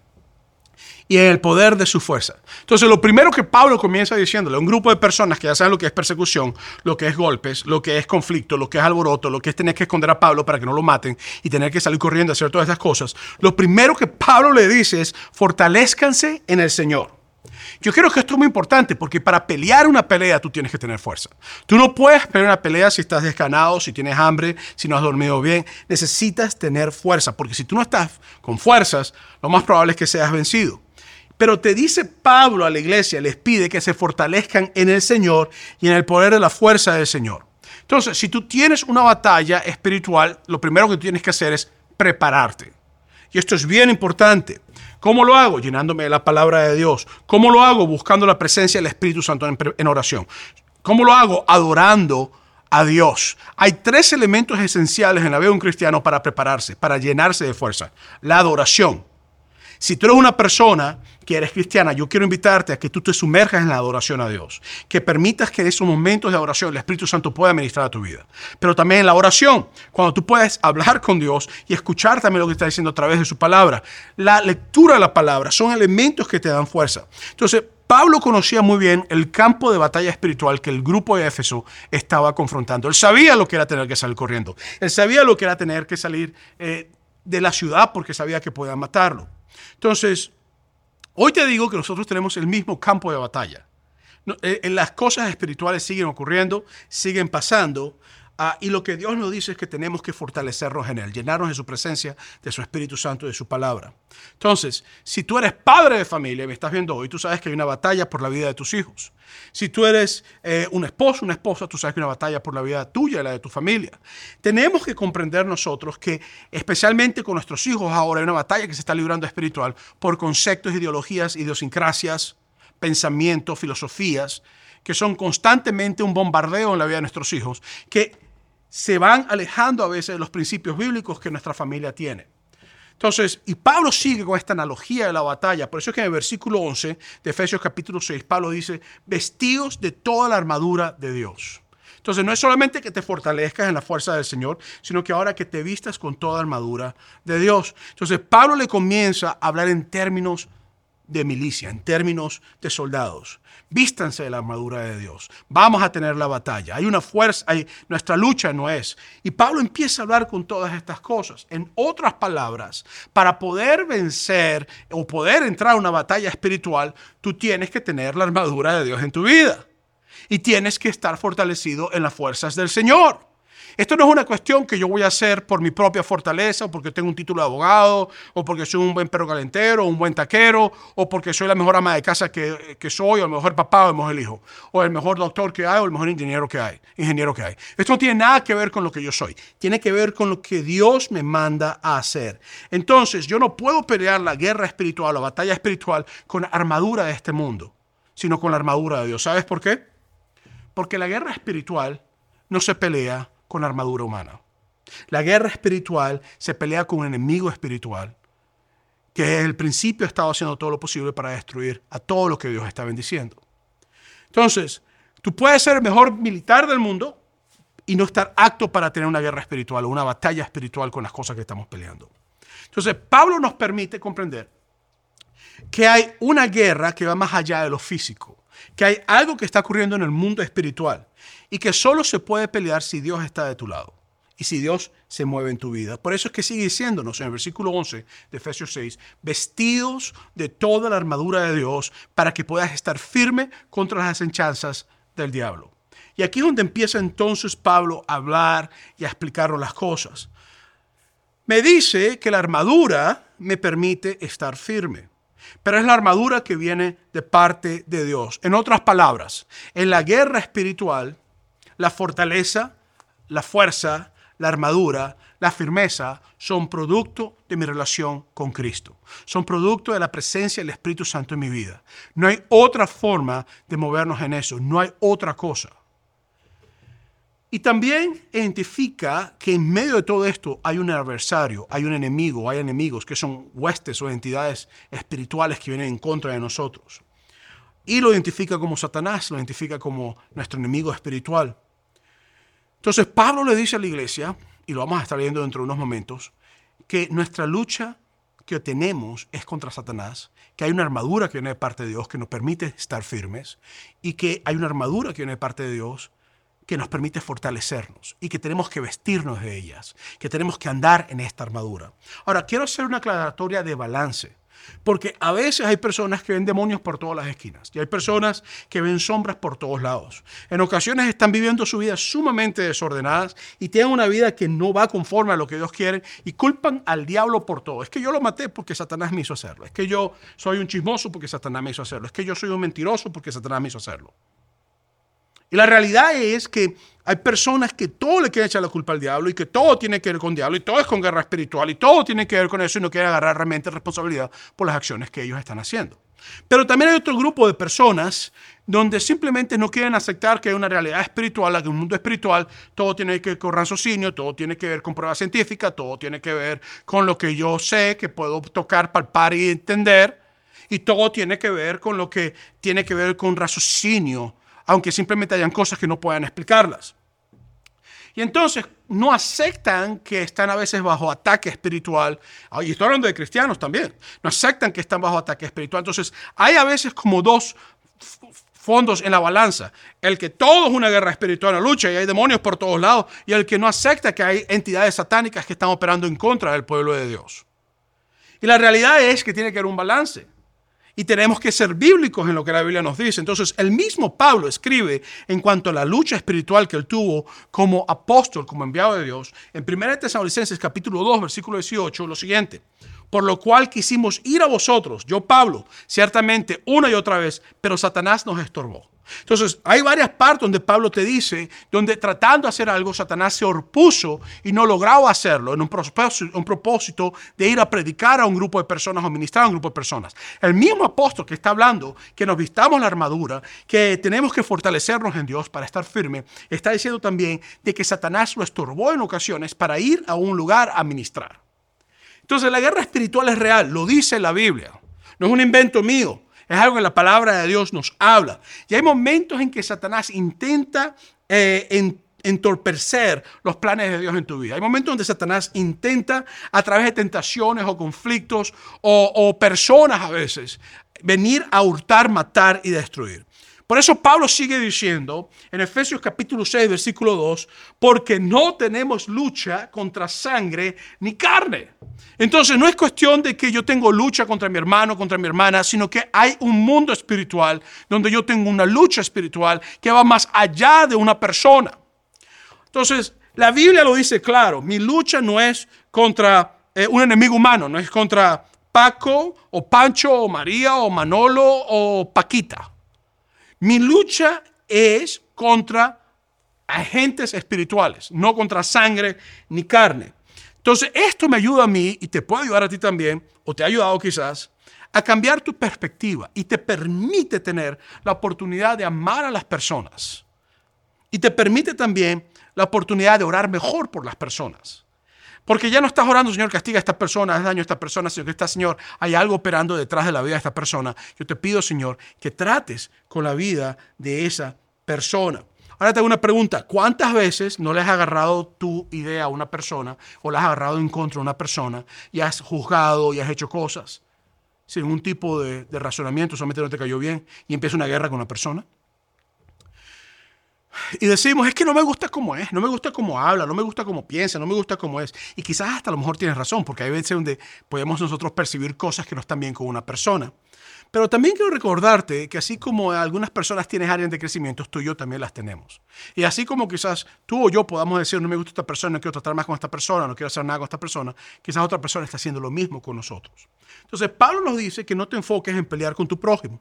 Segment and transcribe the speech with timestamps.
[1.10, 2.36] y en el poder de su fuerza.
[2.60, 5.72] Entonces, lo primero que Pablo comienza diciéndole a un grupo de personas que ya saben
[5.72, 6.54] lo que es persecución,
[6.84, 9.56] lo que es golpes, lo que es conflicto, lo que es alboroto, lo que es
[9.56, 12.30] tener que esconder a Pablo para que no lo maten y tener que salir corriendo
[12.30, 16.70] a hacer todas esas cosas, lo primero que Pablo le dice es, fortalezcanse en el
[16.70, 17.19] Señor.
[17.80, 20.78] Yo creo que esto es muy importante porque para pelear una pelea tú tienes que
[20.78, 21.30] tener fuerza.
[21.66, 25.02] Tú no puedes pelear una pelea si estás desganado, si tienes hambre, si no has
[25.02, 25.64] dormido bien.
[25.88, 30.06] Necesitas tener fuerza porque si tú no estás con fuerzas, lo más probable es que
[30.06, 30.80] seas vencido.
[31.36, 35.48] Pero te dice Pablo a la iglesia, les pide que se fortalezcan en el Señor
[35.80, 37.46] y en el poder de la fuerza del Señor.
[37.80, 42.72] Entonces, si tú tienes una batalla espiritual, lo primero que tienes que hacer es prepararte.
[43.32, 44.60] Y esto es bien importante.
[45.00, 45.58] ¿Cómo lo hago?
[45.58, 47.08] Llenándome de la palabra de Dios.
[47.26, 47.86] ¿Cómo lo hago?
[47.86, 50.28] Buscando la presencia del Espíritu Santo en, oración.
[50.82, 51.44] ¿Cómo lo hago?
[51.48, 52.30] Adorando
[52.68, 53.38] a Dios.
[53.56, 57.54] Hay tres elementos esenciales en la vida de un cristiano para prepararse, para llenarse de
[57.54, 57.92] fuerza.
[58.20, 59.02] La adoración.
[59.78, 63.12] Si tú eres una persona que eres cristiana, yo quiero invitarte a que tú te
[63.12, 66.78] sumerjas en la adoración a Dios, que permitas que en esos momentos de adoración el
[66.78, 68.26] Espíritu Santo pueda ministrar a tu vida.
[68.58, 72.46] Pero también en la oración, cuando tú puedes hablar con Dios y escuchar también lo
[72.46, 73.82] que está diciendo a través de su palabra.
[74.16, 77.06] La lectura de la palabra son elementos que te dan fuerza.
[77.30, 81.64] Entonces, Pablo conocía muy bien el campo de batalla espiritual que el grupo de Éfeso
[81.90, 82.86] estaba confrontando.
[82.86, 84.54] Él sabía lo que era tener que salir corriendo.
[84.78, 86.88] Él sabía lo que era tener que salir eh,
[87.24, 89.26] de la ciudad porque sabía que podían matarlo.
[89.74, 90.30] Entonces,
[91.22, 93.66] hoy te digo que nosotros tenemos el mismo campo de batalla.
[94.40, 97.98] Eh, las cosas espirituales siguen ocurriendo, siguen pasando,
[98.42, 101.50] Ah, y lo que Dios nos dice es que tenemos que fortalecernos en Él, llenarnos
[101.50, 103.92] de su presencia, de su Espíritu Santo, de su palabra.
[104.32, 107.50] Entonces, si tú eres padre de familia y me estás viendo hoy, tú sabes que
[107.50, 109.12] hay una batalla por la vida de tus hijos.
[109.52, 112.54] Si tú eres eh, un esposo, una esposa, tú sabes que hay una batalla por
[112.54, 113.90] la vida tuya y la de tu familia.
[114.40, 118.80] Tenemos que comprender nosotros que, especialmente con nuestros hijos ahora, hay una batalla que se
[118.80, 122.36] está librando espiritual por conceptos, ideologías, idiosincrasias,
[122.78, 124.42] pensamientos, filosofías,
[124.82, 128.29] que son constantemente un bombardeo en la vida de nuestros hijos, que
[128.70, 132.26] se van alejando a veces de los principios bíblicos que nuestra familia tiene.
[132.92, 135.70] Entonces, y Pablo sigue con esta analogía de la batalla.
[135.70, 139.80] Por eso es que en el versículo 11 de Efesios capítulo 6, Pablo dice, vestidos
[139.80, 141.62] de toda la armadura de Dios.
[141.96, 145.34] Entonces, no es solamente que te fortalezcas en la fuerza del Señor, sino que ahora
[145.34, 147.74] que te vistas con toda armadura de Dios.
[147.90, 150.48] Entonces, Pablo le comienza a hablar en términos
[151.10, 153.40] de milicia, en términos de soldados.
[153.68, 155.28] Vístanse de la armadura de Dios.
[155.48, 156.76] Vamos a tener la batalla.
[156.76, 158.96] Hay una fuerza, hay, nuestra lucha no es.
[159.22, 161.46] Y Pablo empieza a hablar con todas estas cosas.
[161.50, 167.70] En otras palabras, para poder vencer o poder entrar a una batalla espiritual, tú tienes
[167.70, 169.66] que tener la armadura de Dios en tu vida.
[170.28, 173.29] Y tienes que estar fortalecido en las fuerzas del Señor.
[173.76, 176.70] Esto no es una cuestión que yo voy a hacer por mi propia fortaleza, o
[176.70, 180.14] porque tengo un título de abogado, o porque soy un buen perro calentero, un buen
[180.14, 183.86] taquero, o porque soy la mejor ama de casa que, soy, o el mejor papá,
[183.86, 186.58] o el mejor hijo, o el mejor doctor que hay, o el mejor ingeniero que
[186.58, 186.80] hay.
[186.96, 187.56] Ingeniero que hay.
[187.76, 189.36] Esto no tiene nada que ver con lo que yo soy.
[189.58, 192.40] Tiene que ver con lo que Dios me manda a hacer.
[192.70, 197.12] Entonces, yo no puedo pelear la guerra espiritual, la batalla espiritual, con la armadura de
[197.12, 197.74] este mundo,
[198.14, 199.22] sino con la armadura de Dios.
[199.22, 199.84] ¿Sabes por qué?
[200.74, 202.02] Porque la guerra espiritual
[202.48, 204.40] no se pelea con armadura humana.
[205.08, 208.16] La guerra espiritual se pelea con un enemigo espiritual
[209.12, 212.38] que desde el principio ha estado haciendo todo lo posible para destruir a todo lo
[212.38, 213.36] que Dios está bendiciendo.
[214.26, 214.82] Entonces,
[215.20, 217.20] tú puedes ser el mejor militar del mundo
[217.86, 221.10] y no estar apto para tener una guerra espiritual o una batalla espiritual con las
[221.10, 222.08] cosas que estamos peleando.
[222.66, 224.48] Entonces, Pablo nos permite comprender
[225.72, 228.39] que hay una guerra que va más allá de lo físico,
[228.76, 231.06] que hay algo que está ocurriendo en el mundo espiritual
[231.50, 233.94] y que solo se puede pelear si Dios está de tu lado
[234.40, 236.00] y si Dios se mueve en tu vida.
[236.00, 240.48] Por eso es que sigue diciéndonos en el versículo 11 de Efesios 6, vestidos de
[240.48, 245.70] toda la armadura de Dios para que puedas estar firme contra las asechanzas del diablo.
[246.16, 250.30] Y aquí es donde empieza entonces Pablo a hablar y a explicarnos las cosas.
[251.44, 255.09] Me dice que la armadura me permite estar firme
[255.62, 258.40] pero es la armadura que viene de parte de Dios.
[258.42, 261.16] En otras palabras, en la guerra espiritual,
[261.76, 262.74] la fortaleza,
[263.28, 268.98] la fuerza, la armadura, la firmeza son producto de mi relación con Cristo.
[269.24, 271.82] Son producto de la presencia del Espíritu Santo en mi vida.
[272.14, 275.70] No hay otra forma de movernos en eso, no hay otra cosa.
[277.52, 282.48] Y también identifica que en medio de todo esto hay un adversario, hay un enemigo,
[282.48, 287.02] hay enemigos que son huestes o entidades espirituales que vienen en contra de nosotros.
[287.84, 291.56] Y lo identifica como Satanás, lo identifica como nuestro enemigo espiritual.
[292.76, 295.64] Entonces Pablo le dice a la iglesia, y lo vamos a estar viendo dentro de
[295.64, 296.32] unos momentos,
[296.86, 297.98] que nuestra lucha
[298.46, 302.06] que tenemos es contra Satanás, que hay una armadura que viene de parte de Dios
[302.06, 303.58] que nos permite estar firmes
[304.02, 306.12] y que hay una armadura que viene de parte de Dios
[306.66, 311.06] que nos permite fortalecernos y que tenemos que vestirnos de ellas, que tenemos que andar
[311.10, 311.92] en esta armadura.
[312.24, 314.40] Ahora, quiero hacer una aclaratoria de balance,
[314.84, 318.42] porque a veces hay personas que ven demonios por todas las esquinas y hay personas
[318.68, 320.24] que ven sombras por todos lados.
[320.48, 324.88] En ocasiones están viviendo su vida sumamente desordenadas y tienen una vida que no va
[324.88, 327.82] conforme a lo que Dios quiere y culpan al diablo por todo.
[327.82, 329.64] Es que yo lo maté porque Satanás me hizo hacerlo.
[329.64, 332.06] Es que yo soy un chismoso porque Satanás me hizo hacerlo.
[332.06, 334.12] Es que yo soy un mentiroso porque Satanás me hizo hacerlo.
[335.50, 339.00] Y la realidad es que hay personas que todo le quieren echar la culpa al
[339.00, 341.68] diablo y que todo tiene que ver con diablo y todo es con guerra espiritual
[341.70, 344.76] y todo tiene que ver con eso y no quieren agarrar realmente responsabilidad por las
[344.76, 346.00] acciones que ellos están haciendo.
[346.46, 348.32] Pero también hay otro grupo de personas
[348.64, 352.46] donde simplemente no quieren aceptar que hay una realidad espiritual, que en un mundo espiritual
[352.76, 356.20] todo tiene que ver con raciocinio, todo tiene que ver con prueba científica, todo tiene
[356.20, 360.20] que ver con lo que yo sé, que puedo tocar, palpar y entender,
[360.68, 364.36] y todo tiene que ver con lo que tiene que ver con raciocinio
[364.70, 366.94] aunque simplemente hayan cosas que no puedan explicarlas.
[368.14, 372.20] Y entonces no aceptan que están a veces bajo ataque espiritual.
[372.62, 373.92] Y estoy hablando de cristianos también.
[374.22, 375.80] No aceptan que están bajo ataque espiritual.
[375.80, 377.56] Entonces hay a veces como dos
[378.52, 379.72] fondos en la balanza.
[380.00, 383.06] El que todo es una guerra espiritual, una lucha y hay demonios por todos lados.
[383.26, 386.64] Y el que no acepta que hay entidades satánicas que están operando en contra del
[386.64, 387.44] pueblo de Dios.
[388.40, 390.28] Y la realidad es que tiene que haber un balance
[391.00, 393.22] y tenemos que ser bíblicos en lo que la Biblia nos dice.
[393.22, 397.86] Entonces, el mismo Pablo escribe en cuanto a la lucha espiritual que él tuvo como
[397.88, 402.60] apóstol, como enviado de Dios, en 1 Tesalonicenses capítulo 2, versículo 18, lo siguiente.
[403.10, 407.76] Por lo cual quisimos ir a vosotros, yo Pablo, ciertamente una y otra vez, pero
[407.76, 408.88] Satanás nos estorbó.
[409.20, 413.44] Entonces, hay varias partes donde Pablo te dice, donde tratando de hacer algo, Satanás se
[413.44, 418.58] opuso y no lograba hacerlo en un propósito, de ir a predicar a un grupo
[418.58, 420.14] de personas o ministrar a un grupo de personas.
[420.40, 425.16] El mismo apóstol que está hablando que nos vistamos la armadura, que tenemos que fortalecernos
[425.16, 429.54] en Dios para estar firme, está diciendo también de que Satanás lo estorbó en ocasiones
[429.54, 431.49] para ir a un lugar a ministrar.
[432.30, 434.70] Entonces, la guerra espiritual es real, lo dice la Biblia.
[435.18, 436.22] No es un invento mío.
[436.48, 438.40] Es algo que la palabra de Dios nos habla.
[438.68, 440.94] Y hay momentos en que Satanás intenta
[441.28, 444.54] eh, entorpecer los planes de Dios en tu vida.
[444.54, 450.10] Hay momentos donde Satanás intenta, a través de tentaciones o conflictos o, o personas a
[450.10, 450.60] veces,
[451.02, 453.26] venir a hurtar, matar y destruir.
[453.70, 457.48] Por eso Pablo sigue diciendo en Efesios capítulo 6, versículo 2,
[457.78, 461.68] porque no tenemos lucha contra sangre ni carne.
[462.18, 465.62] Entonces no es cuestión de que yo tengo lucha contra mi hermano, contra mi hermana,
[465.62, 470.28] sino que hay un mundo espiritual donde yo tengo una lucha espiritual que va más
[470.32, 471.70] allá de una persona.
[472.66, 477.68] Entonces, la Biblia lo dice claro, mi lucha no es contra eh, un enemigo humano,
[477.68, 482.72] no es contra Paco o Pancho o María o Manolo o Paquita.
[483.60, 486.00] Mi lucha es contra
[486.66, 489.16] agentes espirituales, no contra sangre
[489.48, 490.12] ni carne.
[490.56, 493.62] Entonces, esto me ayuda a mí y te puede ayudar a ti también, o te
[493.62, 494.50] ha ayudado quizás,
[494.92, 500.24] a cambiar tu perspectiva y te permite tener la oportunidad de amar a las personas.
[501.10, 504.84] Y te permite también la oportunidad de orar mejor por las personas.
[505.50, 508.08] Porque ya no estás orando, Señor, castiga a esta persona, haz daño a esta persona,
[508.08, 510.94] sino que está, Señor, hay algo operando detrás de la vida de esta persona.
[511.18, 515.42] Yo te pido, Señor, que trates con la vida de esa persona.
[515.76, 516.68] Ahora te hago una pregunta.
[516.68, 520.78] ¿Cuántas veces no le has agarrado tu idea a una persona o la has agarrado
[520.78, 524.02] en contra de una persona y has juzgado y has hecho cosas
[524.66, 528.08] sin ningún tipo de, de razonamiento, solamente no te cayó bien y empieza una guerra
[528.08, 528.64] con una persona?
[531.00, 533.54] Y decimos, es que no me gusta cómo es, no me gusta cómo habla, no
[533.54, 535.12] me gusta cómo piensa, no me gusta cómo es.
[535.36, 538.76] Y quizás hasta a lo mejor tienes razón, porque hay veces donde podemos nosotros percibir
[538.76, 540.32] cosas que no están bien con una persona.
[540.90, 544.86] Pero también quiero recordarte que así como algunas personas tienen áreas de crecimiento, tú y
[544.86, 545.80] yo también las tenemos.
[546.16, 549.00] Y así como quizás tú o yo podamos decir, no me gusta esta persona, no
[549.00, 551.80] quiero tratar más con esta persona, no quiero hacer nada con esta persona, quizás otra
[551.80, 553.48] persona está haciendo lo mismo con nosotros.
[553.82, 556.60] Entonces, Pablo nos dice que no te enfoques en pelear con tu prójimo.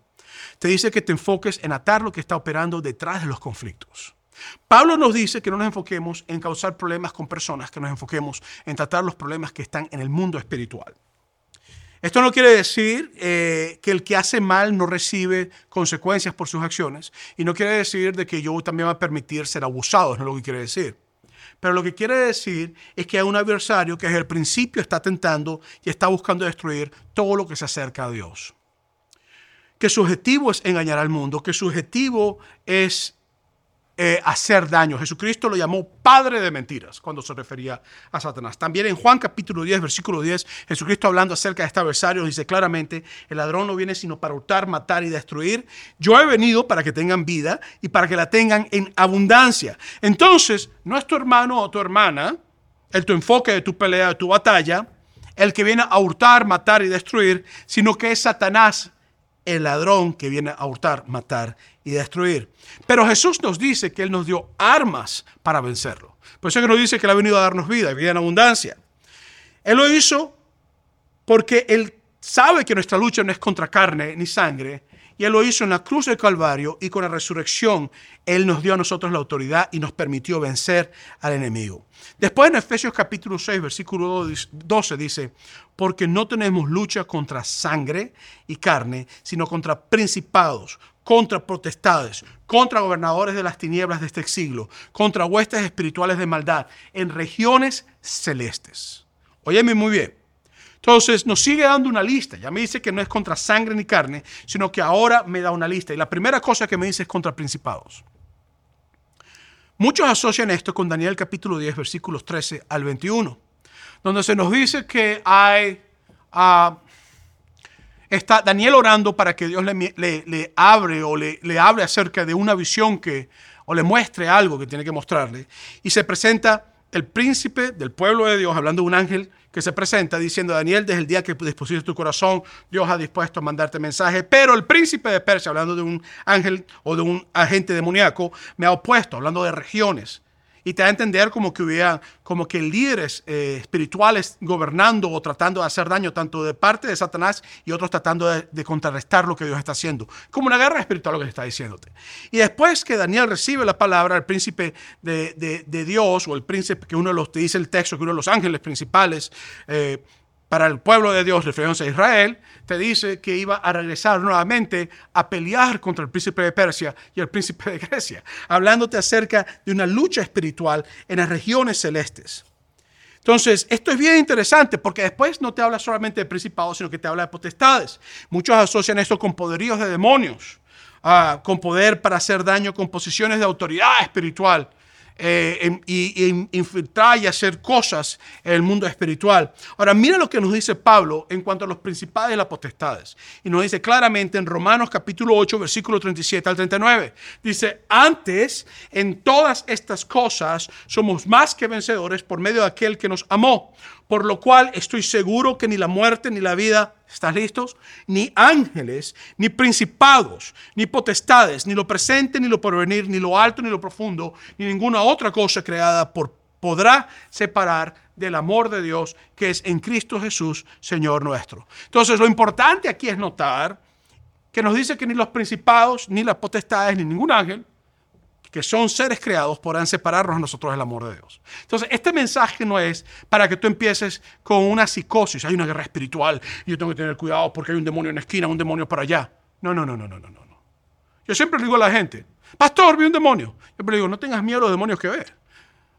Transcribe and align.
Te 0.60 0.68
dice 0.68 0.92
que 0.92 1.02
te 1.02 1.12
enfoques 1.12 1.60
en 1.64 1.72
atar 1.72 2.04
lo 2.04 2.12
que 2.12 2.20
está 2.20 2.36
operando 2.36 2.82
detrás 2.82 3.22
de 3.22 3.28
los 3.28 3.40
conflictos. 3.40 4.16
Pablo 4.68 4.96
nos 4.96 5.14
dice 5.14 5.42
que 5.42 5.52
no 5.52 5.58
nos 5.58 5.68
enfoquemos 5.68 6.24
en 6.28 6.40
causar 6.40 6.78
problemas 6.78 7.14
con 7.14 7.28
personas, 7.28 7.72
que 7.72 7.80
nos 7.80 7.90
enfoquemos 7.90 8.42
en 8.66 8.76
tratar 8.76 9.04
los 9.04 9.16
problemas 9.16 9.52
que 9.52 9.64
están 9.64 9.90
en 9.92 10.02
el 10.02 10.10
mundo 10.10 10.38
espiritual. 10.38 10.94
Esto 12.02 12.22
no 12.22 12.32
quiere 12.32 12.50
decir 12.52 13.12
eh, 13.18 13.80
que 13.82 13.92
el 13.92 14.04
que 14.04 14.16
hace 14.16 14.40
mal 14.40 14.78
no 14.78 14.86
recibe 14.86 15.50
consecuencias 15.68 16.34
por 16.34 16.48
sus 16.48 16.64
acciones 16.64 17.12
y 17.36 17.44
no 17.44 17.54
quiere 17.54 17.74
decir 17.74 18.16
de 18.16 18.26
que 18.26 18.42
yo 18.42 18.58
también 18.62 18.88
va 18.88 18.94
a 18.94 19.00
permitir 19.00 19.46
ser 19.48 19.66
abusado, 19.66 20.16
no 20.16 20.24
es 20.24 20.26
lo 20.26 20.36
que 20.36 20.42
quiere 20.42 20.60
decir. 20.60 20.96
Pero 21.60 21.74
lo 21.74 21.84
que 21.84 21.94
quiere 21.94 22.16
decir 22.16 22.74
es 22.96 23.06
que 23.06 23.18
hay 23.18 23.24
un 23.24 23.36
adversario 23.36 23.98
que 23.98 24.08
desde 24.08 24.20
el 24.20 24.28
principio 24.28 24.82
está 24.82 25.02
tentando 25.02 25.60
y 25.84 25.90
está 25.90 26.08
buscando 26.08 26.46
destruir 26.46 26.92
todo 27.14 27.36
lo 27.36 27.46
que 27.46 27.58
se 27.58 27.66
acerca 27.66 28.06
a 28.06 28.12
Dios. 28.12 28.56
Que 29.78 29.90
su 29.90 30.02
objetivo 30.02 30.52
es 30.52 30.62
engañar 30.64 31.00
al 31.00 31.10
mundo, 31.10 31.44
que 31.44 31.52
su 31.52 31.68
objetivo 31.68 32.40
es 32.66 33.19
eh, 34.02 34.22
hacer 34.24 34.70
daño. 34.70 34.98
Jesucristo 34.98 35.50
lo 35.50 35.58
llamó 35.58 35.86
padre 35.86 36.40
de 36.40 36.52
mentiras 36.52 37.02
cuando 37.02 37.22
se 37.22 37.34
refería 37.34 37.82
a 38.14 38.20
Satanás. 38.22 38.58
También 38.58 38.86
en 38.86 38.96
Juan 38.96 39.20
capítulo 39.20 39.64
10, 39.64 39.82
versículo 39.82 40.22
10, 40.22 40.48
Jesucristo 40.70 41.08
hablando 41.08 41.34
acerca 41.34 41.64
de 41.64 41.68
este 41.68 41.82
adversario 41.82 42.24
dice 42.24 42.46
claramente, 42.46 43.04
el 43.28 43.36
ladrón 43.36 43.68
no 43.68 43.76
viene 43.76 43.94
sino 43.94 44.18
para 44.18 44.34
hurtar, 44.34 44.68
matar 44.68 45.04
y 45.04 45.10
destruir. 45.10 45.68
Yo 45.98 46.18
he 46.18 46.26
venido 46.26 46.66
para 46.66 46.82
que 46.82 46.94
tengan 46.94 47.26
vida 47.26 47.60
y 47.82 47.90
para 47.90 48.08
que 48.08 48.16
la 48.16 48.30
tengan 48.30 48.70
en 48.72 48.94
abundancia. 48.96 49.78
Entonces, 50.00 50.70
no 50.86 50.98
es 50.98 51.06
tu 51.06 51.18
hermano 51.18 51.60
o 51.60 51.70
tu 51.70 51.82
hermana, 51.82 52.38
el 52.92 53.04
tu 53.04 53.12
enfoque 53.12 53.52
de 53.52 53.60
tu 53.60 53.78
pelea, 53.78 54.08
de 54.08 54.16
tu 54.16 54.30
batalla, 54.30 54.88
el 55.36 55.52
que 55.52 55.66
viene 55.66 55.84
a 55.86 56.00
hurtar, 56.00 56.46
matar 56.46 56.84
y 56.84 56.88
destruir, 56.88 57.44
sino 57.66 57.96
que 57.96 58.14
es 58.14 58.22
Satanás 58.22 58.94
el 59.50 59.64
ladrón 59.64 60.14
que 60.14 60.30
viene 60.30 60.54
a 60.56 60.66
hurtar, 60.66 61.08
matar 61.08 61.58
y 61.84 61.92
destruir. 61.92 62.50
Pero 62.86 63.08
Jesús 63.08 63.42
nos 63.42 63.58
dice 63.58 63.92
que 63.92 64.04
Él 64.04 64.12
nos 64.12 64.26
dio 64.26 64.50
armas 64.58 65.26
para 65.44 65.62
vencerlo. 65.62 66.18
Por 66.40 66.50
eso 66.50 66.60
es 66.60 66.64
que 66.64 66.68
nos 66.68 66.80
dice 66.80 67.00
que 67.00 67.06
Él 67.06 67.12
ha 67.12 67.16
venido 67.16 67.38
a 67.38 67.42
darnos 67.42 67.68
vida, 67.68 67.94
vida 67.94 68.12
en 68.12 68.18
abundancia. 68.18 68.78
Él 69.64 69.78
lo 69.78 69.92
hizo 69.92 70.36
porque 71.26 71.66
Él 71.68 71.94
sabe 72.20 72.66
que 72.66 72.76
nuestra 72.76 72.98
lucha 72.98 73.24
no 73.24 73.32
es 73.32 73.40
contra 73.40 73.68
carne 73.68 74.16
ni 74.16 74.26
sangre, 74.26 74.84
y 75.20 75.26
Él 75.26 75.34
lo 75.34 75.44
hizo 75.44 75.66
en 75.66 75.70
la 75.70 75.84
cruz 75.84 76.06
del 76.06 76.16
Calvario 76.18 76.78
y 76.80 76.90
con 76.90 77.04
la 77.04 77.10
resurrección 77.10 77.92
Él 78.26 78.48
nos 78.48 78.64
dio 78.64 78.74
a 78.74 78.78
nosotros 78.78 79.12
la 79.12 79.18
autoridad 79.18 79.68
y 79.72 79.80
nos 79.80 79.92
permitió 79.92 80.40
vencer 80.40 80.92
al 81.20 81.34
enemigo. 81.34 81.86
Después 82.18 82.50
en 82.50 82.56
Efesios 82.56 82.94
capítulo 82.94 83.38
6, 83.38 83.62
versículo 83.62 84.26
12 84.52 84.98
dice, 84.98 85.34
porque 85.76 86.08
no 86.08 86.26
tenemos 86.26 86.70
lucha 86.70 87.04
contra 87.04 87.44
sangre 87.44 88.14
y 88.48 88.56
carne, 88.56 89.08
sino 89.22 89.46
contra 89.46 89.80
principados, 89.80 90.80
contra 91.04 91.46
potestades, 91.46 92.24
contra 92.46 92.80
gobernadores 92.80 93.36
de 93.36 93.44
las 93.44 93.58
tinieblas 93.58 94.00
de 94.00 94.08
este 94.08 94.24
siglo, 94.24 94.70
contra 94.94 95.26
huestes 95.26 95.62
espirituales 95.62 96.18
de 96.18 96.28
maldad 96.28 96.68
en 96.94 97.10
regiones 97.10 97.86
celestes. 98.00 99.06
Óyeme 99.44 99.74
muy 99.74 99.92
bien. 99.92 100.19
Entonces 100.82 101.26
nos 101.26 101.42
sigue 101.42 101.64
dando 101.64 101.90
una 101.90 102.02
lista. 102.02 102.38
Ya 102.38 102.52
me 102.52 102.62
dice 102.62 102.82
que 102.82 102.92
no 102.92 103.02
es 103.02 103.08
contra 103.08 103.36
sangre 103.36 103.76
ni 103.76 103.84
carne, 103.84 104.24
sino 104.46 104.72
que 104.72 104.82
ahora 104.82 105.24
me 105.24 105.42
da 105.42 105.52
una 105.52 105.68
lista. 105.68 105.94
Y 105.94 105.98
la 105.98 106.10
primera 106.10 106.40
cosa 106.40 106.68
que 106.68 106.78
me 106.78 106.86
dice 106.86 107.04
es 107.04 107.08
contra 107.08 107.36
principados. 107.36 108.04
Muchos 109.78 110.10
asocian 110.10 110.52
esto 110.52 110.74
con 110.74 110.90
Daniel 110.90 111.16
capítulo 111.16 111.58
10, 111.58 111.76
versículos 111.76 112.26
13 112.26 112.64
al 112.70 112.84
21, 112.84 113.38
donde 114.04 114.24
se 114.24 114.36
nos 114.36 114.52
dice 114.52 114.86
que 114.86 115.22
hay... 115.24 115.82
Uh, 116.34 116.76
está 118.10 118.42
Daniel 118.42 118.76
orando 118.76 119.16
para 119.16 119.36
que 119.36 119.48
Dios 119.48 119.64
le, 119.64 119.94
le, 119.96 120.54
abre 120.56 121.04
o 121.04 121.16
le, 121.16 121.40
le 121.44 121.60
hable 121.60 121.84
acerca 121.84 122.26
de 122.26 122.34
una 122.34 122.56
visión 122.56 122.98
que, 122.98 123.30
o 123.66 123.74
le 123.74 123.84
muestre 123.84 124.28
algo 124.28 124.58
que 124.58 124.68
tiene 124.68 124.84
que 124.84 124.92
mostrarle. 124.92 125.48
Y 125.84 125.90
se 125.90 126.04
presenta 126.04 126.74
el 126.92 127.06
príncipe 127.06 127.72
del 127.72 127.92
pueblo 127.92 128.26
de 128.26 128.38
Dios, 128.38 128.56
hablando 128.56 128.82
de 128.82 128.88
un 128.88 128.94
ángel 128.94 129.32
que 129.52 129.62
se 129.62 129.72
presenta 129.72 130.20
diciendo, 130.20 130.54
Daniel, 130.54 130.86
desde 130.86 131.02
el 131.02 131.08
día 131.08 131.24
que 131.24 131.34
dispusiste 131.34 131.84
tu 131.84 131.96
corazón, 131.96 132.44
Dios 132.70 132.90
ha 132.90 132.98
dispuesto 132.98 133.40
a 133.40 133.44
mandarte 133.44 133.80
mensaje, 133.80 134.24
pero 134.24 134.54
el 134.54 134.66
príncipe 134.66 135.10
de 135.10 135.20
Persia, 135.20 135.50
hablando 135.50 135.76
de 135.76 135.82
un 135.82 136.02
ángel 136.26 136.66
o 136.84 136.96
de 136.96 137.02
un 137.02 137.28
agente 137.34 137.74
demoníaco, 137.74 138.32
me 138.58 138.66
ha 138.66 138.72
opuesto, 138.72 139.18
hablando 139.18 139.44
de 139.44 139.52
regiones. 139.52 140.22
Y 140.64 140.74
te 140.74 140.82
da 140.82 140.88
a 140.88 140.92
entender 140.92 141.30
como 141.30 141.54
que 141.54 141.64
hubiera, 141.64 142.02
como 142.24 142.48
que 142.48 142.62
líderes 142.62 143.24
eh, 143.26 143.58
espirituales 143.60 144.38
gobernando 144.42 145.10
o 145.10 145.22
tratando 145.22 145.62
de 145.62 145.68
hacer 145.68 145.90
daño 145.90 146.14
tanto 146.14 146.44
de 146.44 146.54
parte 146.54 146.88
de 146.88 146.96
Satanás 146.96 147.44
y 147.66 147.72
otros 147.72 147.90
tratando 147.90 148.28
de, 148.28 148.64
contrarrestar 148.64 149.28
lo 149.28 149.36
que 149.36 149.46
Dios 149.46 149.58
está 149.58 149.72
haciendo. 149.72 150.08
Como 150.32 150.48
una 150.48 150.58
guerra 150.58 150.80
espiritual 150.80 151.14
lo 151.14 151.22
que 151.22 151.30
está 151.30 151.44
diciéndote. 151.44 151.92
Y 152.32 152.38
después 152.38 152.84
que 152.84 152.98
Daniel 152.98 153.30
recibe 153.30 153.66
la 153.66 153.78
palabra, 153.78 154.16
el 154.16 154.26
príncipe 154.26 154.74
de, 155.02 155.66
Dios 155.86 156.28
o 156.28 156.36
el 156.36 156.44
príncipe 156.44 156.86
que 156.86 156.96
uno 156.96 157.10
de 157.10 157.16
los, 157.16 157.32
te 157.32 157.40
dice 157.40 157.58
el 157.58 157.70
texto, 157.70 157.98
que 157.98 158.04
uno 158.04 158.12
de 158.12 158.18
los 158.18 158.28
ángeles 158.28 158.60
principales, 158.60 159.32
eh, 159.68 160.04
para 160.50 160.66
el 160.66 160.80
pueblo 160.80 161.14
de 161.14 161.24
Dios, 161.24 161.46
refiriéndose 161.46 161.84
a 161.84 161.88
Israel, 161.88 162.40
te 162.66 162.78
dice 162.78 163.22
que 163.22 163.38
iba 163.38 163.58
a 163.58 163.72
regresar 163.72 164.20
nuevamente 164.20 164.90
a 165.14 165.30
pelear 165.30 165.80
contra 165.80 166.04
el 166.04 166.10
príncipe 166.10 166.42
de 166.42 166.52
Persia 166.52 166.96
y 167.14 167.22
el 167.22 167.30
príncipe 167.30 167.70
de 167.70 167.78
Grecia, 167.78 168.24
hablándote 168.48 168.98
acerca 168.98 169.46
de 169.64 169.72
una 169.72 169.86
lucha 169.86 170.22
espiritual 170.22 170.84
en 171.08 171.18
las 171.18 171.30
regiones 171.30 171.80
celestes. 171.80 172.44
Entonces, 173.18 173.68
esto 173.70 173.92
es 173.92 173.98
bien 173.98 174.18
interesante 174.18 174.80
porque 174.80 175.04
después 175.04 175.40
no 175.40 175.54
te 175.54 175.62
habla 175.62 175.78
solamente 175.78 176.22
de 176.22 176.26
principados, 176.26 176.78
sino 176.78 176.90
que 176.90 176.98
te 176.98 177.08
habla 177.08 177.24
de 177.24 177.28
potestades. 177.28 178.00
Muchos 178.30 178.56
asocian 178.56 178.98
esto 178.98 179.20
con 179.20 179.36
poderíos 179.36 179.78
de 179.78 179.88
demonios, 179.88 180.60
ah, 181.04 181.42
con 181.44 181.60
poder 181.60 182.02
para 182.02 182.16
hacer 182.16 182.44
daño, 182.44 182.74
con 182.74 182.90
posiciones 182.90 183.38
de 183.38 183.46
autoridad 183.46 184.02
espiritual 184.02 184.70
eh, 185.22 185.82
y, 185.86 186.48
infiltrar 186.58 187.18
y 187.18 187.28
hacer 187.28 187.62
cosas 187.62 188.20
en 188.44 188.54
el 188.54 188.62
mundo 188.62 188.88
espiritual. 188.88 189.52
Ahora, 189.78 189.94
mira 189.94 190.18
lo 190.18 190.30
que 190.30 190.40
nos 190.40 190.54
dice 190.54 190.76
Pablo 190.76 191.28
en 191.30 191.42
cuanto 191.42 191.66
a 191.66 191.68
los 191.68 191.78
principales 191.80 192.36
y 192.36 192.38
las 192.38 192.46
potestades. 192.46 193.18
Y 193.44 193.50
nos 193.50 193.64
dice 193.64 193.82
claramente 193.82 194.38
en 194.38 194.46
Romanos 194.46 194.90
capítulo 194.90 195.36
8, 195.36 195.60
versículo 195.60 196.00
37 196.00 196.48
al 196.48 196.56
39. 196.56 197.14
Dice, 197.44 197.82
antes 197.90 198.66
en 198.92 199.22
todas 199.22 199.66
estas 199.68 200.06
cosas 200.06 200.70
somos 200.88 201.28
más 201.28 201.54
que 201.54 201.68
vencedores 201.68 202.24
por 202.24 202.40
medio 202.40 202.62
de 202.62 202.68
aquel 202.68 202.98
que 202.98 203.10
nos 203.10 203.26
amó 203.28 203.74
por 204.10 204.26
lo 204.26 204.40
cual 204.40 204.72
estoy 204.74 205.04
seguro 205.04 205.56
que 205.56 205.68
ni 205.68 205.78
la 205.78 205.88
muerte 205.88 206.32
ni 206.32 206.40
la 206.40 206.56
vida, 206.56 206.96
¿estás 207.08 207.36
listos? 207.36 207.78
Ni 208.08 208.34
ángeles, 208.34 209.16
ni 209.38 209.50
principados, 209.50 210.56
ni 210.74 210.88
potestades, 210.88 211.68
ni 211.68 211.76
lo 211.76 211.86
presente, 211.86 212.40
ni 212.40 212.48
lo 212.48 212.60
porvenir, 212.60 213.08
ni 213.08 213.20
lo 213.20 213.38
alto, 213.38 213.62
ni 213.62 213.70
lo 213.70 213.80
profundo, 213.80 214.34
ni 214.58 214.66
ninguna 214.66 215.04
otra 215.04 215.32
cosa 215.32 215.64
creada 215.64 216.12
por, 216.12 216.34
podrá 216.60 217.08
separar 217.30 217.94
del 218.16 218.34
amor 218.34 218.70
de 218.70 218.82
Dios 218.82 219.16
que 219.36 219.52
es 219.52 219.62
en 219.64 219.78
Cristo 219.78 220.20
Jesús, 220.20 220.66
Señor 220.80 221.24
nuestro. 221.24 221.68
Entonces, 221.86 222.20
lo 222.20 222.26
importante 222.26 222.90
aquí 222.90 223.10
es 223.10 223.18
notar 223.20 223.80
que 224.52 224.64
nos 224.64 224.74
dice 224.74 224.98
que 224.98 225.06
ni 225.06 225.14
los 225.14 225.28
principados, 225.28 226.10
ni 226.10 226.24
las 226.24 226.38
potestades, 226.38 226.98
ni 226.98 227.06
ningún 227.06 227.32
ángel, 227.32 227.64
que 228.52 228.64
son 228.64 228.90
seres 228.90 229.20
creados, 229.20 229.60
podrán 229.60 229.86
separarnos 229.86 230.38
a 230.38 230.40
nosotros 230.40 230.74
del 230.74 230.82
amor 230.82 231.06
de 231.06 231.16
Dios. 231.16 231.42
Entonces, 231.62 231.88
este 231.92 232.12
mensaje 232.12 232.66
no 232.66 232.80
es 232.80 233.06
para 233.30 233.48
que 233.48 233.58
tú 233.58 233.68
empieces 233.68 234.22
con 234.44 234.64
una 234.64 234.88
psicosis, 234.88 235.46
hay 235.46 235.54
una 235.54 235.66
guerra 235.66 235.84
espiritual 235.84 236.42
yo 236.66 236.78
tengo 236.78 236.92
que 236.92 236.96
tener 236.96 237.16
cuidado 237.18 237.52
porque 237.52 237.72
hay 237.72 237.78
un 237.78 237.84
demonio 237.84 238.10
en 238.10 238.16
la 238.16 238.22
esquina, 238.22 238.48
un 238.48 238.58
demonio 238.58 238.88
para 238.88 239.04
allá. 239.04 239.32
No, 239.62 239.74
no, 239.74 239.86
no, 239.86 239.98
no, 239.98 240.08
no, 240.08 240.20
no, 240.20 240.30
no. 240.30 240.64
Yo 241.26 241.36
siempre 241.36 241.60
le 241.60 241.66
digo 241.66 241.76
a 241.76 241.80
la 241.80 241.92
gente, 241.92 242.26
pastor, 242.58 242.98
vi 242.98 243.06
un 243.06 243.12
demonio. 243.12 243.56
Yo 243.58 243.76
siempre 243.76 243.94
le 243.94 243.98
digo, 243.98 244.08
no 244.08 244.18
tengas 244.18 244.44
miedo 244.44 244.60
a 244.60 244.62
los 244.62 244.72
demonios 244.72 245.00
que 245.00 245.08
ves. 245.08 245.34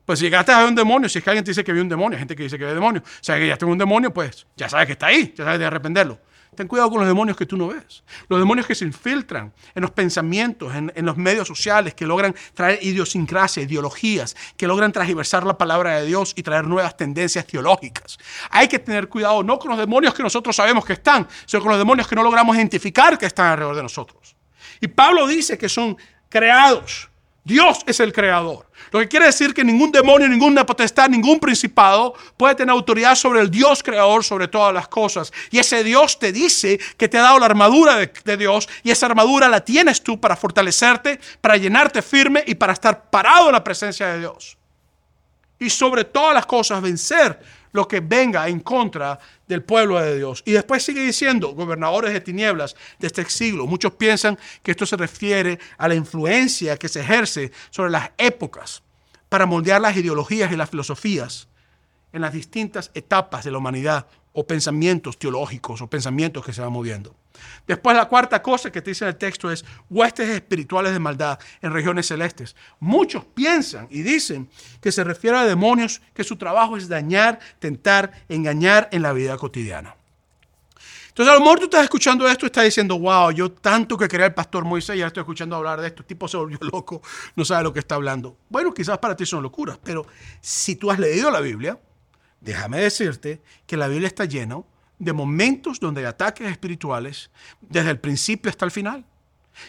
Pues 0.05 0.19
si 0.19 0.25
llegaste 0.25 0.53
a 0.53 0.59
ver 0.59 0.69
un 0.69 0.75
demonio, 0.75 1.09
si 1.09 1.19
es 1.19 1.25
que 1.25 1.31
alguien 1.31 1.45
te 1.45 1.53
dice 1.53 1.63
que 1.63 1.73
vi 1.73 1.81
un 1.81 1.89
demonio, 1.89 2.17
hay 2.17 2.21
gente 2.21 2.35
que 2.35 2.43
dice 2.43 2.59
que 2.59 2.65
ve 2.65 2.75
demonio, 2.75 3.03
o 3.05 3.25
sea 3.25 3.37
que 3.37 3.47
ya 3.47 3.57
tengo 3.57 3.73
un 3.73 3.79
demonio, 3.79 4.13
pues 4.13 4.47
ya 4.57 4.69
sabes 4.69 4.87
que 4.87 4.93
está 4.93 5.07
ahí, 5.07 5.33
ya 5.37 5.45
sabes 5.45 5.61
de 5.61 5.67
arrependerlo. 5.67 6.19
Ten 6.55 6.67
cuidado 6.67 6.91
con 6.91 6.99
los 6.99 7.09
demonios 7.09 7.37
que 7.37 7.47
tú 7.47 7.57
no 7.57 7.69
ves. 7.69 8.03
Los 8.29 8.41
demonios 8.41 8.67
que 8.67 8.75
se 8.75 8.85
infiltran 8.85 9.53
en 9.75 9.83
los 9.83 9.93
pensamientos, 9.93 10.75
en, 10.75 11.07
los 11.07 11.17
medios 11.17 11.47
sociales, 11.47 11.95
que 11.95 12.07
logran 12.07 12.35
traer 12.55 12.81
idiosincrasia, 12.83 13.63
ideologías, 13.63 14.37
que 14.57 14.67
logran 14.67 14.91
transversar 14.91 15.45
la 15.45 15.57
palabra 15.57 16.01
de 16.01 16.07
Dios 16.07 16.33
y 16.37 16.43
traer 16.43 16.67
nuevas 16.67 16.97
tendencias 16.97 17.47
teológicas. 17.47 18.19
Hay 18.51 18.67
que 18.67 18.79
tener 18.79 19.09
cuidado 19.09 19.43
no 19.43 19.59
con 19.59 19.71
los 19.71 19.79
demonios 19.79 20.13
que 20.13 20.23
nosotros 20.23 20.57
sabemos 20.57 20.85
que 20.85 20.95
están, 20.95 21.29
sino 21.47 21.63
con 21.63 21.71
los 21.71 21.79
demonios 21.79 22.09
que 22.09 22.17
no 22.17 22.23
logramos 22.23 22.57
identificar 22.57 23.17
que 23.17 23.27
están 23.27 23.53
alrededor 23.53 23.77
de 23.77 23.83
nosotros. 23.83 24.37
Y 24.81 24.89
Pablo 24.89 25.27
dice 25.27 25.57
que 25.57 25.69
son 25.69 25.97
creados. 26.29 27.10
Dios 27.45 27.81
es 27.87 28.01
el 28.01 28.13
creador. 28.13 28.67
Lo 28.91 29.01
que 29.01 29.09
quiere 29.09 29.27
decir 29.27 29.55
que 29.55 29.65
ningún 29.65 29.93
demonio, 29.93 30.29
ninguna 30.29 30.67
potestad, 30.67 31.09
ningún 31.09 31.39
principado 31.39 32.15
puede 32.37 32.55
tener 32.55 32.73
autoridad 32.73 33.15
sobre 33.15 33.41
el 33.41 33.51
Dios 33.51 33.83
creador, 33.83 34.25
sobre 34.25 34.49
todas 34.49 34.75
las 34.75 34.89
cosas. 34.89 35.33
Y 35.51 35.59
ese 35.59 35.83
Dios 35.85 36.19
te 36.19 36.33
dice 36.33 36.79
que 36.97 37.09
te 37.09 37.19
ha 37.19 37.23
dado 37.23 37.39
la 37.39 37.47
armadura 37.47 37.97
de, 37.97 38.13
de, 38.25 38.37
Dios 38.37 38.69
y 38.83 38.91
esa 38.91 39.07
armadura 39.07 39.49
la 39.49 39.65
tienes 39.65 40.03
tú 40.03 40.21
para 40.21 40.37
fortalecerte, 40.37 41.21
para 41.41 41.57
llenarte 41.57 42.03
firme 42.03 42.43
y 42.47 42.55
para 42.55 42.73
estar 42.73 43.11
parado 43.11 43.47
en 43.47 43.53
la 43.53 43.65
presencia 43.65 44.09
de 44.09 44.19
Dios. 44.21 44.59
Y 45.59 45.71
sobre 45.71 46.05
todas 46.05 46.35
las 46.35 46.47
cosas 46.47 46.83
vencer 46.83 47.39
lo 47.73 47.87
que 47.87 48.01
venga 48.01 48.49
en 48.49 48.61
contra 48.61 49.19
del 49.51 49.63
pueblo 49.65 50.01
de 50.01 50.17
Dios. 50.17 50.43
Y 50.47 50.53
después 50.53 50.83
sigue 50.83 51.05
diciendo, 51.05 51.49
gobernadores 51.49 52.13
de 52.13 52.21
tinieblas 52.21 52.77
de 52.99 53.09
este 53.09 53.29
siglo. 53.29 53.67
Muchos 53.67 53.93
piensan 53.93 54.39
que 54.63 54.71
esto 54.71 54.87
se 54.87 54.97
refiere 54.97 55.59
a 55.77 55.89
la 55.89 55.97
influencia 55.97 56.79
que 56.79 56.89
se 56.89 57.01
ejerce 57.01 57.51
sobre 57.71 57.91
las 57.91 58.13
épocas 58.17 58.83
para 59.29 59.47
moldear 59.47 59.81
las 59.81 59.97
ideologías 59.97 60.51
y 60.53 60.57
las 60.57 60.71
filosofías 60.71 61.49
en 62.13 62.23
las 62.23 62.33
distintas 62.33 62.91
etapas 62.95 63.45
de 63.45 63.51
la 63.51 63.59
humanidad 63.59 64.07
o 64.33 64.47
pensamientos 64.47 65.19
teológicos 65.19 65.83
o 65.83 65.91
pensamientos 65.91 66.45
que 66.45 66.53
se 66.53 66.63
van 66.63 66.73
moviendo. 66.73 67.15
Después 67.67 67.97
la 67.97 68.09
cuarta 68.09 68.43
cosa 68.43 68.71
que 68.71 68.83
te 68.83 68.91
dice 68.91 69.05
en 69.05 69.11
el 69.11 69.17
texto 69.17 69.51
es 69.51 69.65
huestes 69.89 70.29
espirituales 70.29 70.93
de 70.93 70.99
maldad 70.99 71.39
en 71.63 71.73
regiones 71.73 72.07
celestes. 72.07 72.57
Muchos 72.81 73.25
piensan 73.25 73.87
y 73.91 74.03
dicen 74.03 74.49
que 74.81 74.93
se 74.93 75.05
refiere 75.05 75.37
a 75.39 75.45
demonios 75.45 76.03
que 76.15 76.25
su 76.25 76.37
trabajo 76.37 76.77
es 76.77 76.89
dañar, 76.89 77.39
tentar, 77.59 78.13
engañar 78.29 78.89
en 78.93 79.03
la 79.03 79.13
vida 79.13 79.37
cotidiana. 79.37 79.95
Entonces 81.09 81.35
a 81.35 81.39
lo 81.39 81.41
mejor 81.41 81.59
tú 81.59 81.65
estás 81.65 81.85
escuchando 81.85 82.29
esto 82.29 82.47
y 82.47 82.49
estás 82.49 82.65
diciendo, 82.65 82.99
wow, 82.99 83.31
yo 83.31 83.51
tanto 83.51 83.99
que 83.99 84.09
quería 84.09 84.27
el 84.27 84.35
pastor 84.35 84.65
Moisés 84.65 84.97
y 84.97 85.01
ahora 85.01 85.09
estoy 85.09 85.23
escuchando 85.23 85.57
hablar 85.57 85.81
de 85.81 85.89
esto, 85.89 86.03
el 86.03 86.07
tipo 86.07 86.29
se 86.29 86.37
volvió 86.37 86.59
loco, 86.73 87.03
no 87.37 87.45
sabe 87.45 87.65
lo 87.65 87.73
que 87.73 87.81
está 87.81 87.97
hablando. 87.97 88.37
Bueno, 88.49 88.73
quizás 88.73 88.99
para 88.99 89.17
ti 89.17 89.27
son 89.27 89.43
locuras, 89.43 89.79
pero 89.83 90.07
si 90.41 90.77
tú 90.77 90.91
has 90.91 90.99
leído 90.99 91.31
la 91.31 91.41
Biblia, 91.41 91.79
déjame 92.41 92.81
decirte 92.81 93.43
que 93.67 93.77
la 93.77 93.89
Biblia 93.89 94.07
está 94.07 94.25
llena 94.25 94.63
de 95.01 95.13
momentos 95.15 95.81
donde 95.81 96.03
hay 96.03 96.07
ataques 96.07 96.47
espirituales 96.47 97.31
desde 97.61 97.91
el 97.91 97.99
principio 97.99 98.51
hasta 98.51 98.67
el 98.67 98.71
final. 98.71 99.05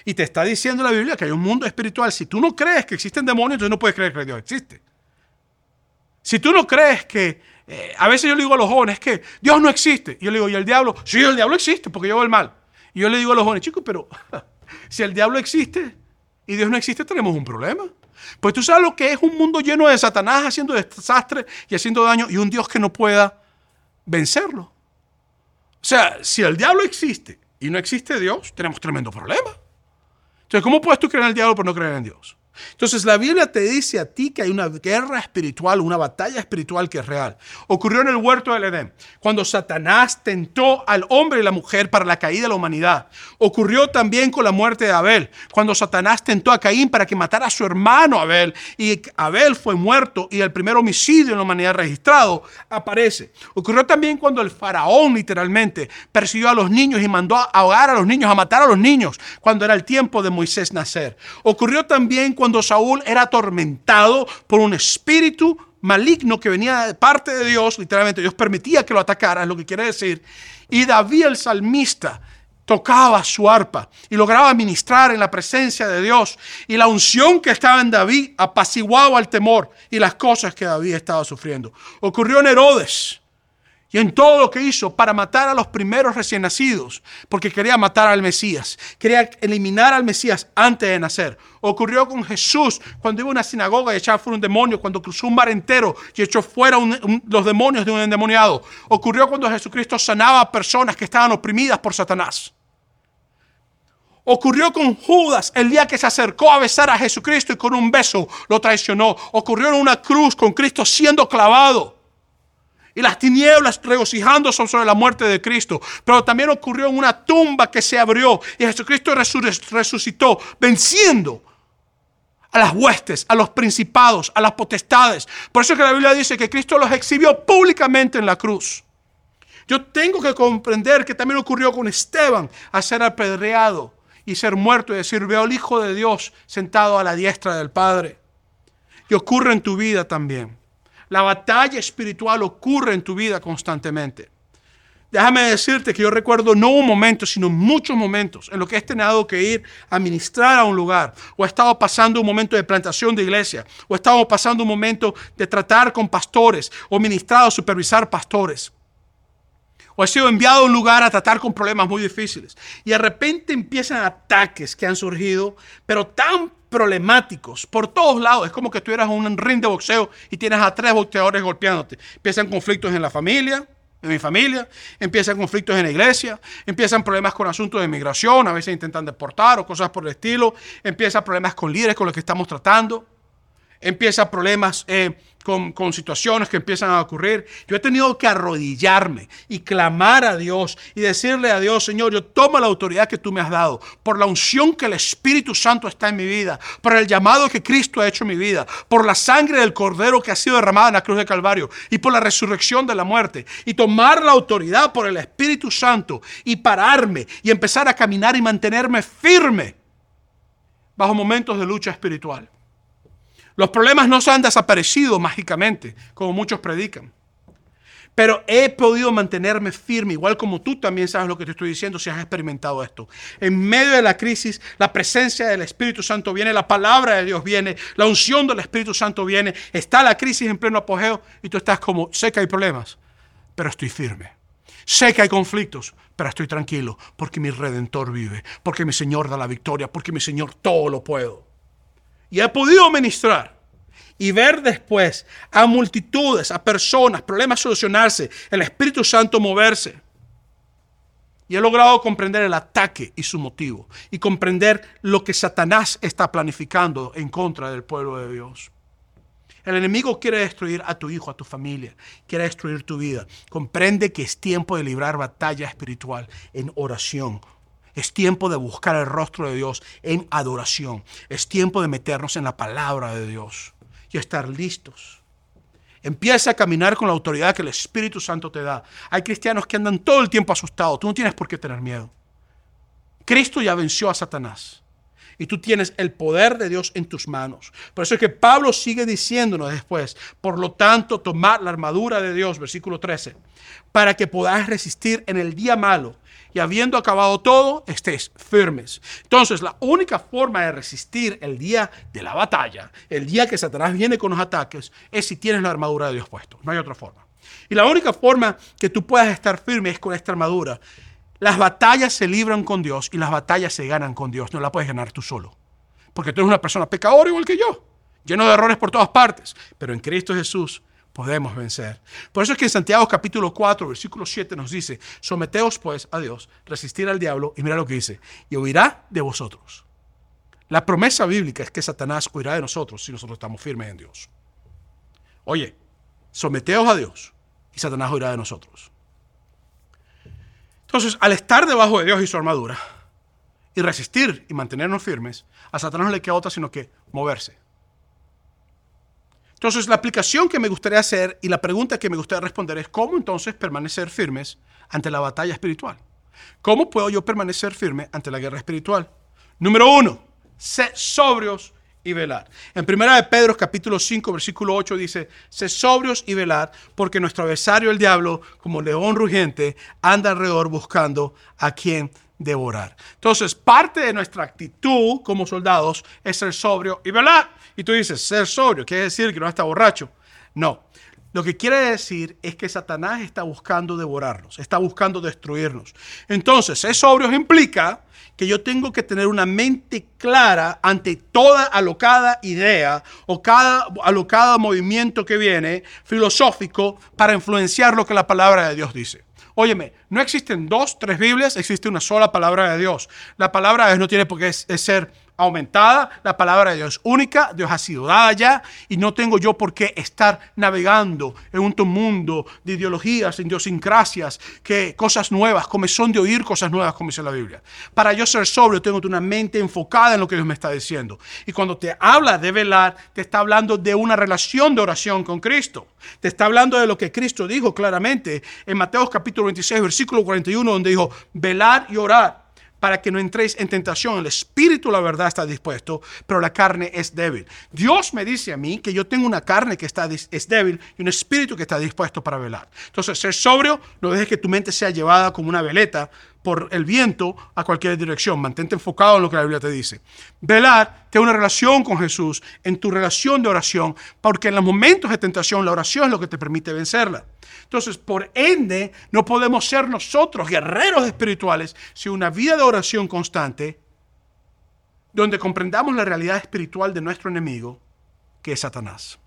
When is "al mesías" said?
88.07-88.79, 89.93-90.47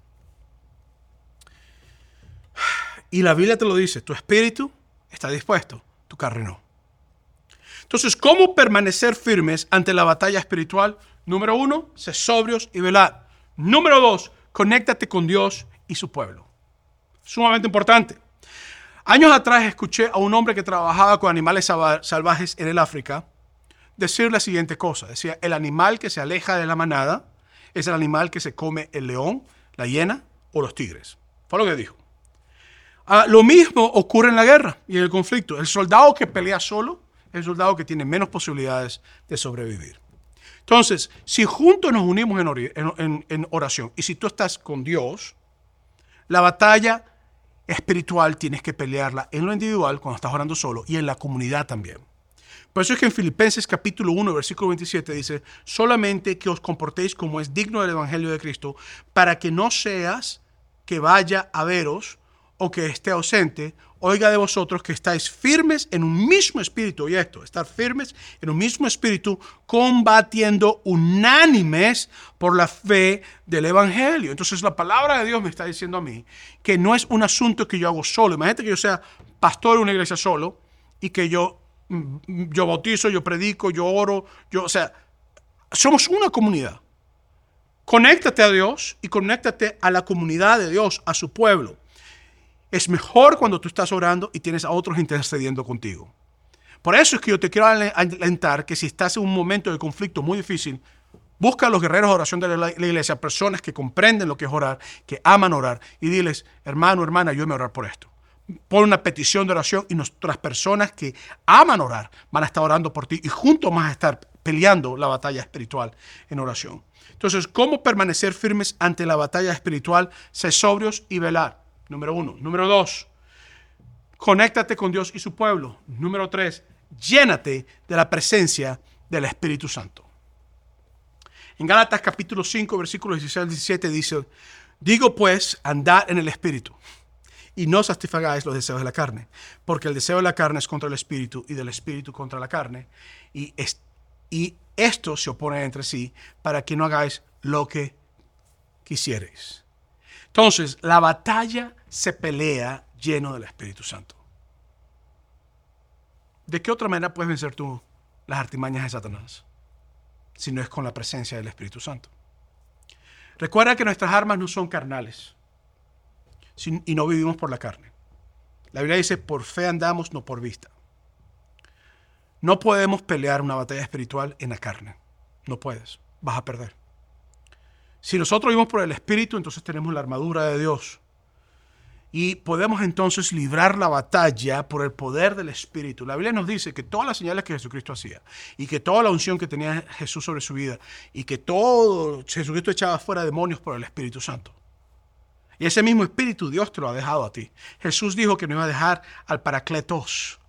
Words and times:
Y 3.11 3.23
la 3.23 3.35
Biblia 3.35 3.57
te 3.57 3.65
lo 3.65 3.77
dice, 3.77 4.01
tu 4.01 4.13
espíritu 4.13 4.71
está 5.11 5.29
dispuesto, 5.29 5.83
tu 6.09 6.17
carne 6.17 6.45
no. 6.45 6.64
Entonces, 7.85 8.17
¿cómo 8.17 8.55
permanecer 8.55 9.15
firmes 9.15 9.69
ante 9.71 9.95
la 9.95 10.05
batalla 10.05 10.41
espiritual? 10.41 10.99
Número 11.27 11.55
uno, 11.55 11.91
sé 11.95 12.13
sobrios 12.13 12.69
y 12.73 12.81
velar. 12.81 13.29
Número 13.57 14.01
dos, 14.01 14.33
conéctate 14.53 15.09
con 15.09 15.27
Dios 15.27 15.67
y 15.87 15.95
su 15.95 16.11
pueblo. 16.11 16.47
Sumamente 17.23 17.69
importante. 17.69 18.19
Años 19.05 19.33
atrás 19.33 19.65
escuché 19.65 20.11
a 20.13 20.19
un 20.19 20.33
hombre 20.35 20.55
que 20.55 20.63
trabajaba 20.63 21.21
con 21.21 21.31
animales 21.31 21.67
salvajes 21.67 22.57
en 22.59 22.69
el 22.69 22.79
África 22.79 23.27
decir 23.97 24.33
la 24.33 24.41
siguiente 24.41 24.77
cosa. 24.77 25.07
Decía, 25.07 25.39
el 25.43 25.53
animal 25.53 25.99
que 25.99 26.11
se 26.11 26.21
aleja 26.21 26.57
de 26.57 26.67
la 26.67 26.75
manada 26.75 27.27
es 27.75 27.87
el 27.87 27.95
animal 27.95 28.31
que 28.31 28.41
se 28.41 28.55
come 28.55 28.89
el 28.93 29.07
león, 29.07 29.45
la 29.77 29.87
hiena 29.87 30.25
o 30.53 30.63
los 30.63 30.75
tigres. 30.75 31.19
Fue 31.49 31.59
lo 31.59 31.65
que 31.65 31.77
dijo. 31.77 31.97
Ah, 33.07 33.27
lo 33.29 33.43
mismo 33.43 33.85
ocurre 33.85 34.31
en 34.31 34.37
la 34.37 34.45
guerra 34.45 34.79
y 34.89 34.97
en 34.97 35.05
el 35.05 35.11
conflicto. 35.11 35.59
El 35.59 35.67
soldado 35.67 36.15
que 36.15 36.27
pelea 36.27 36.59
solo 36.59 37.03
el 37.35 37.45
soldado 37.45 37.77
que 37.77 37.85
tiene 37.85 38.05
menos 38.05 38.29
posibilidades 38.29 39.01
de 39.29 39.37
sobrevivir. 39.37 40.01
Entonces, 40.61 41.11
si 41.25 41.45
juntos 41.45 41.93
nos 41.93 42.03
unimos 42.03 42.41
en 42.41 43.47
oración 43.51 43.93
y 43.97 44.03
si 44.03 44.15
tú 44.15 44.29
estás 44.29 44.59
con 44.59 44.83
Dios, 44.83 45.35
la 46.29 46.41
batalla 46.41 47.05
espiritual 47.67 48.39
tienes 48.39 48.63
que 48.63 48.73
pelearla 48.73 49.29
en 49.31 49.45
lo 49.45 49.53
individual 49.53 50.01
cuando 50.01 50.17
estás 50.17 50.33
orando 50.33 50.55
solo 50.55 50.85
y 50.87 50.97
en 50.97 51.07
la 51.07 51.17
comunidad 51.17 51.67
también. 51.67 51.99
Por 52.73 52.83
eso 52.83 52.95
es 52.95 52.99
que 52.99 53.07
en 53.07 53.13
Filipenses 53.13 53.67
capítulo 53.67 54.13
1, 54.13 54.35
versículo 54.35 54.69
27 54.69 55.13
dice, 55.13 55.43
solamente 55.65 56.39
que 56.39 56.49
os 56.49 56.61
comportéis 56.61 57.15
como 57.15 57.41
es 57.41 57.55
digno 57.55 57.83
del 57.83 57.91
Evangelio 57.91 58.31
de 58.31 58.41
Cristo, 58.41 58.75
para 59.13 59.39
que 59.39 59.51
no 59.51 59.71
seas 59.71 60.41
que 60.85 60.99
vaya 60.99 61.51
a 61.53 61.65
veros 61.65 62.19
o 62.59 62.71
que 62.71 62.87
esté 62.87 63.11
ausente, 63.11 63.75
oiga 64.07 64.31
de 64.31 64.37
vosotros 64.37 64.83
que 64.83 64.93
estáis 64.93 65.31
firmes 65.31 65.89
en 65.91 66.05
un 66.05 66.29
mismo 66.29 66.61
espíritu, 66.61 67.09
y 67.09 67.15
esto, 67.15 67.43
estar 67.43 67.65
firmes 67.65 68.15
en 68.43 68.51
un 68.51 68.59
mismo 68.59 68.87
espíritu, 68.87 69.39
combatiendo 69.65 70.83
unánimes 70.85 72.11
por 72.37 72.55
la 72.55 72.69
fe 72.69 73.23
del 73.47 73.65
Evangelio. 73.65 74.31
Entonces 74.31 74.61
la 74.61 74.77
palabra 74.77 75.21
de 75.21 75.25
Dios 75.25 75.43
me 75.43 75.49
está 75.49 75.65
diciendo 75.65 75.97
a 75.97 76.03
mí 76.03 76.23
que 76.63 76.77
no 76.77 76.95
es 76.95 77.07
un 77.09 77.23
asunto 77.23 77.67
que 77.67 77.79
yo 77.79 77.89
hago 77.89 78.05
solo. 78.05 78.35
Imagínate 78.35 78.63
que 78.65 78.69
yo 78.69 78.77
sea 78.77 79.01
pastor 79.41 79.79
de 79.79 79.83
una 79.85 79.93
iglesia 79.93 80.19
solo 80.19 80.61
y 81.01 81.09
que 81.09 81.31
yo, 81.31 81.59
mm, 81.89 82.53
yo 82.53 82.67
bautizo, 82.67 83.09
yo 83.09 83.25
predico, 83.25 83.71
yo 83.71 83.87
oro, 83.87 84.27
yo, 84.51 84.65
o 84.65 84.69
sea, 84.69 84.93
somos 85.73 86.09
una 86.09 86.29
comunidad. 86.29 86.79
Conéctate 87.87 88.43
a 88.43 88.51
Dios 88.51 88.99
y 89.01 89.09
conéctate 89.09 89.79
a 89.81 89.91
la 89.91 90.05
comunidad 90.05 90.59
de 90.59 90.69
Dios, 90.69 91.01
a 91.07 91.15
su 91.15 91.33
pueblo. 91.33 91.79
Es 92.75 92.89
mejor 92.89 93.39
cuando 93.39 93.61
tú 93.61 93.69
estás 93.69 93.93
orando 93.93 94.33
y 94.33 94.41
tienes 94.41 94.65
a 94.65 94.73
otros 94.73 94.99
intercediendo 94.99 95.65
contigo. 95.65 96.13
Por 96.83 96.97
eso 96.97 97.15
es 97.15 97.23
que 97.23 97.31
yo 97.31 97.39
te 97.39 97.49
quiero 97.49 97.69
alentar 97.69 98.67
que 98.67 98.75
si 98.75 98.87
estás 98.87 99.17
en 99.17 99.23
un 99.23 99.33
momento 99.33 99.71
de 99.71 99.79
conflicto 99.79 100.23
muy 100.23 100.39
difícil, 100.39 100.81
busca 101.39 101.69
a 101.69 101.71
los 101.71 101.81
guerreros 101.81 102.11
de 102.11 102.15
oración 102.17 102.41
de 102.41 102.57
la 102.57 102.73
iglesia, 102.73 103.21
personas 103.21 103.63
que 103.63 103.73
comprenden 103.73 104.27
lo 104.27 104.37
que 104.37 104.47
es 104.47 104.51
orar, 104.53 104.81
que 105.07 105.21
aman 105.23 105.53
orar, 105.53 105.81
y 106.01 106.09
diles, 106.09 106.45
hermano, 106.65 107.05
hermana, 107.05 107.33
yo 107.33 107.47
me 107.47 107.55
orar 107.55 107.71
por 107.71 107.87
esto. 107.87 108.11
Pon 108.67 108.83
una 108.83 109.05
petición 109.05 109.47
de 109.47 109.53
oración 109.53 109.87
y 109.89 109.95
nuestras 109.95 110.39
personas 110.39 110.91
que 110.91 111.15
aman 111.47 111.81
orar 111.81 112.11
van 112.33 112.43
a 112.43 112.47
estar 112.47 112.65
orando 112.65 112.93
por 112.93 113.07
ti 113.07 113.21
y 113.23 113.29
juntos 113.29 113.73
van 113.73 113.87
a 113.87 113.93
estar 113.93 114.19
peleando 114.43 114.97
la 114.97 115.07
batalla 115.07 115.43
espiritual 115.43 115.93
en 116.29 116.41
oración. 116.41 116.83
Entonces, 117.13 117.47
¿cómo 117.47 117.85
permanecer 117.85 118.35
firmes 118.35 118.75
ante 118.81 119.07
la 119.07 119.15
batalla 119.15 119.53
espiritual? 119.53 120.11
Ser 120.33 120.53
sobrios 120.53 121.05
y 121.09 121.21
velar. 121.21 121.64
Número 121.89 122.15
uno. 122.15 122.37
Número 122.39 122.67
dos, 122.67 123.07
conéctate 124.17 124.77
con 124.77 124.91
Dios 124.93 125.13
y 125.15 125.19
su 125.19 125.35
pueblo. 125.35 125.79
Número 125.87 126.29
tres, 126.31 126.65
llénate 127.01 127.67
de 127.87 127.97
la 127.97 128.09
presencia 128.09 128.81
del 129.09 129.25
Espíritu 129.25 129.69
Santo. 129.69 130.05
En 131.59 131.67
Gálatas 131.67 132.01
capítulo 132.01 132.43
5, 132.43 132.79
versículos 132.79 133.19
16 133.19 133.43
al 133.43 133.49
17 133.49 133.89
dice, 133.89 134.25
digo 134.81 135.15
pues, 135.15 135.61
andad 135.63 136.11
en 136.11 136.19
el 136.19 136.29
Espíritu 136.29 136.75
y 137.57 137.67
no 137.67 137.83
satisfagáis 137.83 138.45
los 138.45 138.55
deseos 138.55 138.81
de 138.81 138.85
la 138.85 138.93
carne, 138.93 139.29
porque 139.65 139.89
el 139.89 139.95
deseo 139.95 140.17
de 140.17 140.23
la 140.23 140.35
carne 140.35 140.59
es 140.59 140.67
contra 140.67 140.89
el 140.89 140.95
Espíritu 140.95 141.45
y 141.49 141.55
del 141.55 141.69
Espíritu 141.69 142.13
contra 142.13 142.41
la 142.41 142.49
carne, 142.49 142.89
y, 143.33 143.55
y 144.31 144.57
esto 144.77 145.17
se 145.17 145.31
opone 145.31 145.63
entre 145.63 145.85
sí 145.85 146.13
para 146.43 146.63
que 146.63 146.77
no 146.77 146.85
hagáis 146.85 147.23
lo 147.43 147.67
que 147.69 147.95
quisierais. 148.83 149.64
Entonces, 150.37 150.79
la 150.81 150.99
batalla 150.99 151.77
se 151.89 152.13
pelea 152.13 152.85
lleno 152.99 153.35
del 153.35 153.45
Espíritu 153.45 153.85
Santo. 153.85 154.17
¿De 156.45 156.61
qué 156.61 156.73
otra 156.73 156.89
manera 156.89 157.15
puedes 157.15 157.29
vencer 157.29 157.55
tú 157.55 157.81
las 158.27 158.41
artimañas 158.41 158.83
de 158.83 158.91
Satanás? 158.91 159.45
Si 160.35 160.51
no 160.51 160.61
es 160.61 160.69
con 160.69 160.83
la 160.83 160.93
presencia 160.93 161.37
del 161.39 161.47
Espíritu 161.47 161.79
Santo. 161.79 162.09
Recuerda 163.39 163.77
que 163.77 163.85
nuestras 163.85 164.13
armas 164.13 164.37
no 164.37 164.49
son 164.49 164.67
carnales 164.67 165.37
y 166.67 166.97
no 166.97 167.07
vivimos 167.07 167.37
por 167.37 167.49
la 167.49 167.59
carne. 167.59 167.93
La 168.73 168.81
Biblia 168.81 168.97
dice, 168.97 169.17
por 169.17 169.45
fe 169.45 169.69
andamos, 169.69 170.13
no 170.13 170.25
por 170.25 170.41
vista. 170.41 170.69
No 172.41 172.59
podemos 172.59 173.03
pelear 173.03 173.41
una 173.41 173.55
batalla 173.55 173.83
espiritual 173.83 174.35
en 174.41 174.51
la 174.51 174.59
carne. 174.59 174.97
No 175.47 175.61
puedes. 175.61 176.01
Vas 176.23 176.39
a 176.39 176.45
perder. 176.45 176.75
Si 178.05 178.19
nosotros 178.19 178.51
vivimos 178.51 178.69
por 178.69 178.83
el 178.83 178.93
Espíritu, 178.93 179.39
entonces 179.39 179.63
tenemos 179.63 179.95
la 179.95 180.01
armadura 180.01 180.45
de 180.45 180.59
Dios. 180.59 181.01
Y 182.13 182.35
podemos 182.35 182.83
entonces 182.83 183.33
librar 183.33 183.79
la 183.79 183.89
batalla 183.89 184.69
por 184.69 184.85
el 184.85 184.93
poder 184.93 185.35
del 185.35 185.49
Espíritu. 185.49 186.05
La 186.05 186.15
Biblia 186.15 186.31
nos 186.31 186.47
dice 186.47 186.75
que 186.75 186.83
todas 186.83 187.07
las 187.07 187.17
señales 187.17 187.45
que 187.45 187.55
Jesucristo 187.55 187.95
hacía 187.95 188.21
y 188.59 188.67
que 188.67 188.79
toda 188.79 189.03
la 189.03 189.11
unción 189.11 189.39
que 189.39 189.47
tenía 189.47 189.87
Jesús 189.93 190.23
sobre 190.23 190.43
su 190.43 190.53
vida 190.53 190.79
y 191.15 191.25
que 191.25 191.39
todo 191.39 192.23
Jesucristo 192.27 192.71
echaba 192.71 192.99
fuera 192.99 193.25
demonios 193.25 193.59
por 193.59 193.75
el 193.75 193.85
Espíritu 193.85 194.21
Santo. 194.21 194.53
Y 195.59 195.65
ese 195.65 195.83
mismo 195.83 196.03
Espíritu 196.03 196.51
Dios 196.51 196.71
te 196.73 196.83
lo 196.83 196.91
ha 196.91 196.93
dejado 196.93 197.25
a 197.25 197.33
ti. 197.33 197.51
Jesús 197.81 198.15
dijo 198.15 198.37
que 198.37 198.47
no 198.47 198.57
iba 198.57 198.65
a 198.65 198.69
dejar 198.69 199.01
al 199.25 199.41
Paracletos 199.41 200.41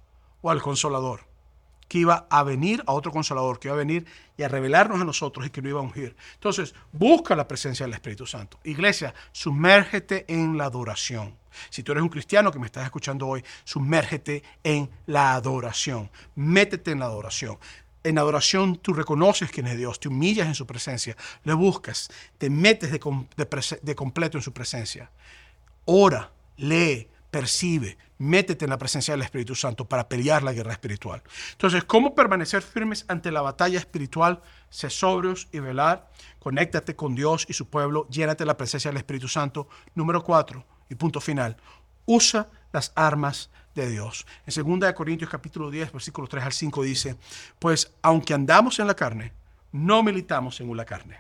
o 0.42 0.52
al 0.52 0.62
Consolador. 0.62 1.35
Que 1.88 2.00
iba 2.00 2.28
a 2.30 2.44
venir 2.44 2.84
a 2.88 2.94
otro 2.94 3.12
consolador, 3.12 3.60
que 3.60 3.68
iba 3.68 3.76
a 3.76 3.78
venir 3.78 4.06
y 4.38 4.44
a 4.44 4.48
revelarnos 4.48 5.02
a 5.02 5.06
nosotros 5.06 5.46
y 5.46 5.50
que 5.50 5.62
no 5.62 5.70
iba 5.70 5.80
a 5.80 5.84
ungir. 5.84 6.16
Entonces, 6.34 6.74
busca 6.92 7.36
la 7.36 7.48
presencia 7.48 7.86
del 7.86 7.94
Espíritu 7.94 8.26
Santo. 8.26 8.60
Iglesia, 8.64 9.14
sumérgete 9.32 10.26
en 10.28 10.58
la 10.58 10.66
adoración. 10.66 11.36
Si 11.70 11.84
tú 11.84 11.92
eres 11.92 12.04
un 12.04 12.10
cristiano 12.10 12.52
que 12.52 12.60
me 12.60 12.66
estás 12.66 12.84
escuchando 12.86 13.28
hoy, 13.28 13.44
sumérgete 13.64 14.44
en 14.64 14.90
la 15.06 15.34
adoración. 15.34 16.10
Métete 16.36 16.92
en 16.92 17.00
la 17.00 17.06
adoración. 17.06 17.58
En 18.04 18.20
adoración 18.20 18.76
tú 18.78 18.94
reconoces 18.94 19.50
quién 19.50 19.66
es 19.66 19.78
Dios, 19.78 20.00
te 20.00 20.10
humillas 20.10 20.46
en 20.46 20.54
su 20.54 20.68
presencia, 20.68 21.18
le 21.44 21.54
buscas, 21.54 22.08
te 22.38 22.52
metes 22.52 22.92
de, 22.92 23.00
de 23.82 23.96
completo 23.96 24.38
en 24.38 24.44
su 24.44 24.54
presencia. 24.54 25.10
Ora, 25.86 26.32
lee, 26.58 27.08
percibe, 27.36 27.98
métete 28.18 28.64
en 28.64 28.70
la 28.70 28.78
presencia 28.78 29.14
del 29.14 29.22
Espíritu 29.22 29.56
Santo 29.56 29.84
para 29.84 30.08
pelear 30.08 30.42
la 30.42 30.54
guerra 30.54 30.72
espiritual. 30.72 31.22
Entonces, 31.52 31.84
¿cómo 31.84 32.16
permanecer 32.16 32.62
firmes 32.62 33.04
ante 33.10 33.30
la 33.30 33.42
batalla 33.42 33.78
espiritual? 33.78 34.42
Sé 34.70 34.90
sobrios 34.90 35.50
y 35.52 35.60
velar, 35.60 36.10
conéctate 36.40 36.96
con 36.96 37.14
Dios 37.14 37.46
y 37.50 37.52
su 37.52 37.68
pueblo, 37.68 38.08
llénate 38.10 38.46
de 38.46 38.48
la 38.48 38.56
presencia 38.56 38.90
del 38.90 39.00
Espíritu 39.00 39.28
Santo. 39.28 39.68
Número 39.96 40.24
cuatro, 40.24 40.64
y 40.90 40.96
punto 40.96 41.20
final, 41.20 41.58
usa 42.06 42.48
las 42.72 42.94
armas 42.96 43.50
de 43.74 43.90
Dios. 43.90 44.26
En 44.46 44.80
2 44.80 44.94
Corintios 44.94 45.30
capítulo 45.30 45.70
10, 45.70 45.92
versículos 45.92 46.30
3 46.30 46.42
al 46.42 46.54
5 46.54 46.84
dice, 46.84 47.18
pues 47.60 47.92
aunque 48.02 48.34
andamos 48.34 48.80
en 48.80 48.88
la 48.88 48.96
carne, 48.96 49.34
no 49.74 50.02
militamos 50.04 50.56
según 50.56 50.78
la 50.78 50.86
carne. 50.86 51.20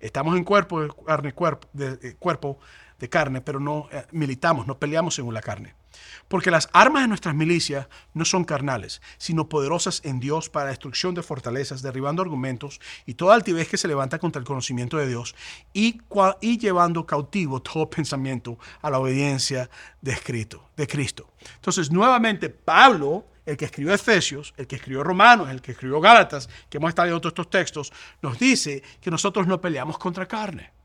Estamos 0.00 0.34
en 0.34 0.44
cuerpo 0.44 0.88
carne, 1.04 1.34
cuerpo, 1.34 1.68
eh, 1.78 2.16
cuerpo 2.18 2.58
de 2.98 3.08
carne, 3.08 3.40
pero 3.40 3.60
no 3.60 3.88
eh, 3.92 4.06
militamos, 4.12 4.66
no 4.66 4.78
peleamos 4.78 5.14
según 5.14 5.34
la 5.34 5.42
carne. 5.42 5.74
Porque 6.28 6.50
las 6.50 6.68
armas 6.72 7.02
de 7.02 7.08
nuestras 7.08 7.34
milicias 7.34 7.88
no 8.14 8.24
son 8.24 8.44
carnales, 8.44 9.00
sino 9.18 9.48
poderosas 9.48 10.00
en 10.04 10.20
Dios 10.20 10.48
para 10.48 10.70
destrucción 10.70 11.14
de 11.14 11.22
fortalezas, 11.22 11.82
derribando 11.82 12.22
argumentos 12.22 12.80
y 13.06 13.14
toda 13.14 13.34
altivez 13.34 13.68
que 13.68 13.76
se 13.76 13.88
levanta 13.88 14.18
contra 14.18 14.40
el 14.40 14.46
conocimiento 14.46 14.96
de 14.96 15.08
Dios 15.08 15.34
y, 15.72 16.00
llevando 16.58 17.06
cautivo 17.06 17.62
todo 17.62 17.88
pensamiento 17.90 18.58
a 18.82 18.90
la 18.90 18.98
obediencia 18.98 19.70
de, 20.00 20.16
Cristo. 20.16 21.32
Entonces, 21.54 21.90
nuevamente, 21.90 22.50
Pablo, 22.50 23.26
el 23.44 23.56
que 23.56 23.66
escribió 23.66 23.94
Efesios, 23.94 24.52
el 24.56 24.66
que 24.66 24.76
escribió 24.76 25.04
Romanos, 25.04 25.48
el 25.50 25.62
que 25.62 25.72
escribió 25.72 26.00
Gálatas, 26.00 26.48
que 26.68 26.78
hemos 26.78 26.88
estado 26.88 27.20
todos 27.20 27.30
estos 27.30 27.50
textos, 27.50 27.92
nos 28.20 28.38
dice 28.38 28.82
que 29.00 29.10
nosotros 29.10 29.46
no 29.46 29.60
peleamos 29.60 29.98
contra 29.98 30.26
carne. 30.26 30.75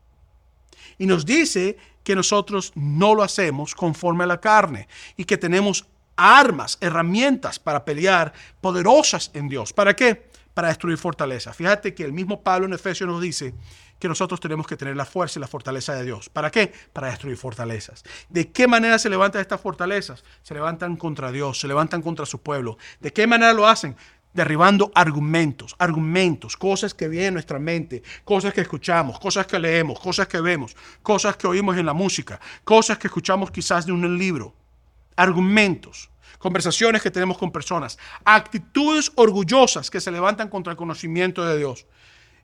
Y 1.02 1.06
nos 1.06 1.26
dice 1.26 1.76
que 2.04 2.14
nosotros 2.14 2.70
no 2.76 3.16
lo 3.16 3.24
hacemos 3.24 3.74
conforme 3.74 4.22
a 4.22 4.28
la 4.28 4.40
carne 4.40 4.86
y 5.16 5.24
que 5.24 5.36
tenemos 5.36 5.84
armas, 6.14 6.78
herramientas 6.80 7.58
para 7.58 7.84
pelear 7.84 8.32
poderosas 8.60 9.32
en 9.34 9.48
Dios. 9.48 9.72
¿Para 9.72 9.96
qué? 9.96 10.28
Para 10.54 10.68
destruir 10.68 10.96
fortaleza. 10.98 11.52
Fíjate 11.52 11.92
que 11.92 12.04
el 12.04 12.12
mismo 12.12 12.44
Pablo 12.44 12.66
en 12.66 12.74
Efesios 12.74 13.10
nos 13.10 13.20
dice 13.20 13.52
que 13.98 14.06
nosotros 14.06 14.38
tenemos 14.38 14.64
que 14.64 14.76
tener 14.76 14.94
la 14.94 15.04
fuerza 15.04 15.40
y 15.40 15.42
la 15.42 15.48
fortaleza 15.48 15.92
de 15.96 16.04
Dios. 16.04 16.28
¿Para 16.28 16.52
qué? 16.52 16.72
Para 16.92 17.08
destruir 17.08 17.36
fortalezas. 17.36 18.04
¿De 18.28 18.52
qué 18.52 18.68
manera 18.68 18.96
se 18.96 19.10
levantan 19.10 19.40
estas 19.40 19.60
fortalezas? 19.60 20.22
Se 20.44 20.54
levantan 20.54 20.94
contra 20.94 21.32
Dios, 21.32 21.58
se 21.58 21.66
levantan 21.66 22.00
contra 22.00 22.26
su 22.26 22.40
pueblo. 22.42 22.78
¿De 23.00 23.12
qué 23.12 23.26
manera 23.26 23.52
lo 23.52 23.66
hacen? 23.66 23.96
Derribando 24.32 24.90
argumentos, 24.94 25.74
argumentos, 25.78 26.56
cosas 26.56 26.94
que 26.94 27.08
vienen 27.08 27.28
en 27.28 27.34
nuestra 27.34 27.58
mente, 27.58 28.02
cosas 28.24 28.52
que 28.52 28.62
escuchamos, 28.62 29.18
cosas 29.18 29.46
que 29.46 29.58
leemos, 29.58 29.98
cosas 30.00 30.26
que 30.26 30.40
vemos, 30.40 30.74
cosas 31.02 31.36
que 31.36 31.46
oímos 31.46 31.76
en 31.76 31.86
la 31.86 31.92
música, 31.92 32.40
cosas 32.64 32.98
que 32.98 33.08
escuchamos 33.08 33.50
quizás 33.50 33.86
de 33.86 33.92
un 33.92 34.18
libro, 34.18 34.54
argumentos, 35.16 36.10
conversaciones 36.38 37.02
que 37.02 37.10
tenemos 37.10 37.38
con 37.38 37.52
personas, 37.52 37.98
actitudes 38.24 39.12
orgullosas 39.14 39.90
que 39.90 40.00
se 40.00 40.10
levantan 40.10 40.48
contra 40.48 40.72
el 40.72 40.76
conocimiento 40.76 41.44
de 41.44 41.58
Dios 41.58 41.86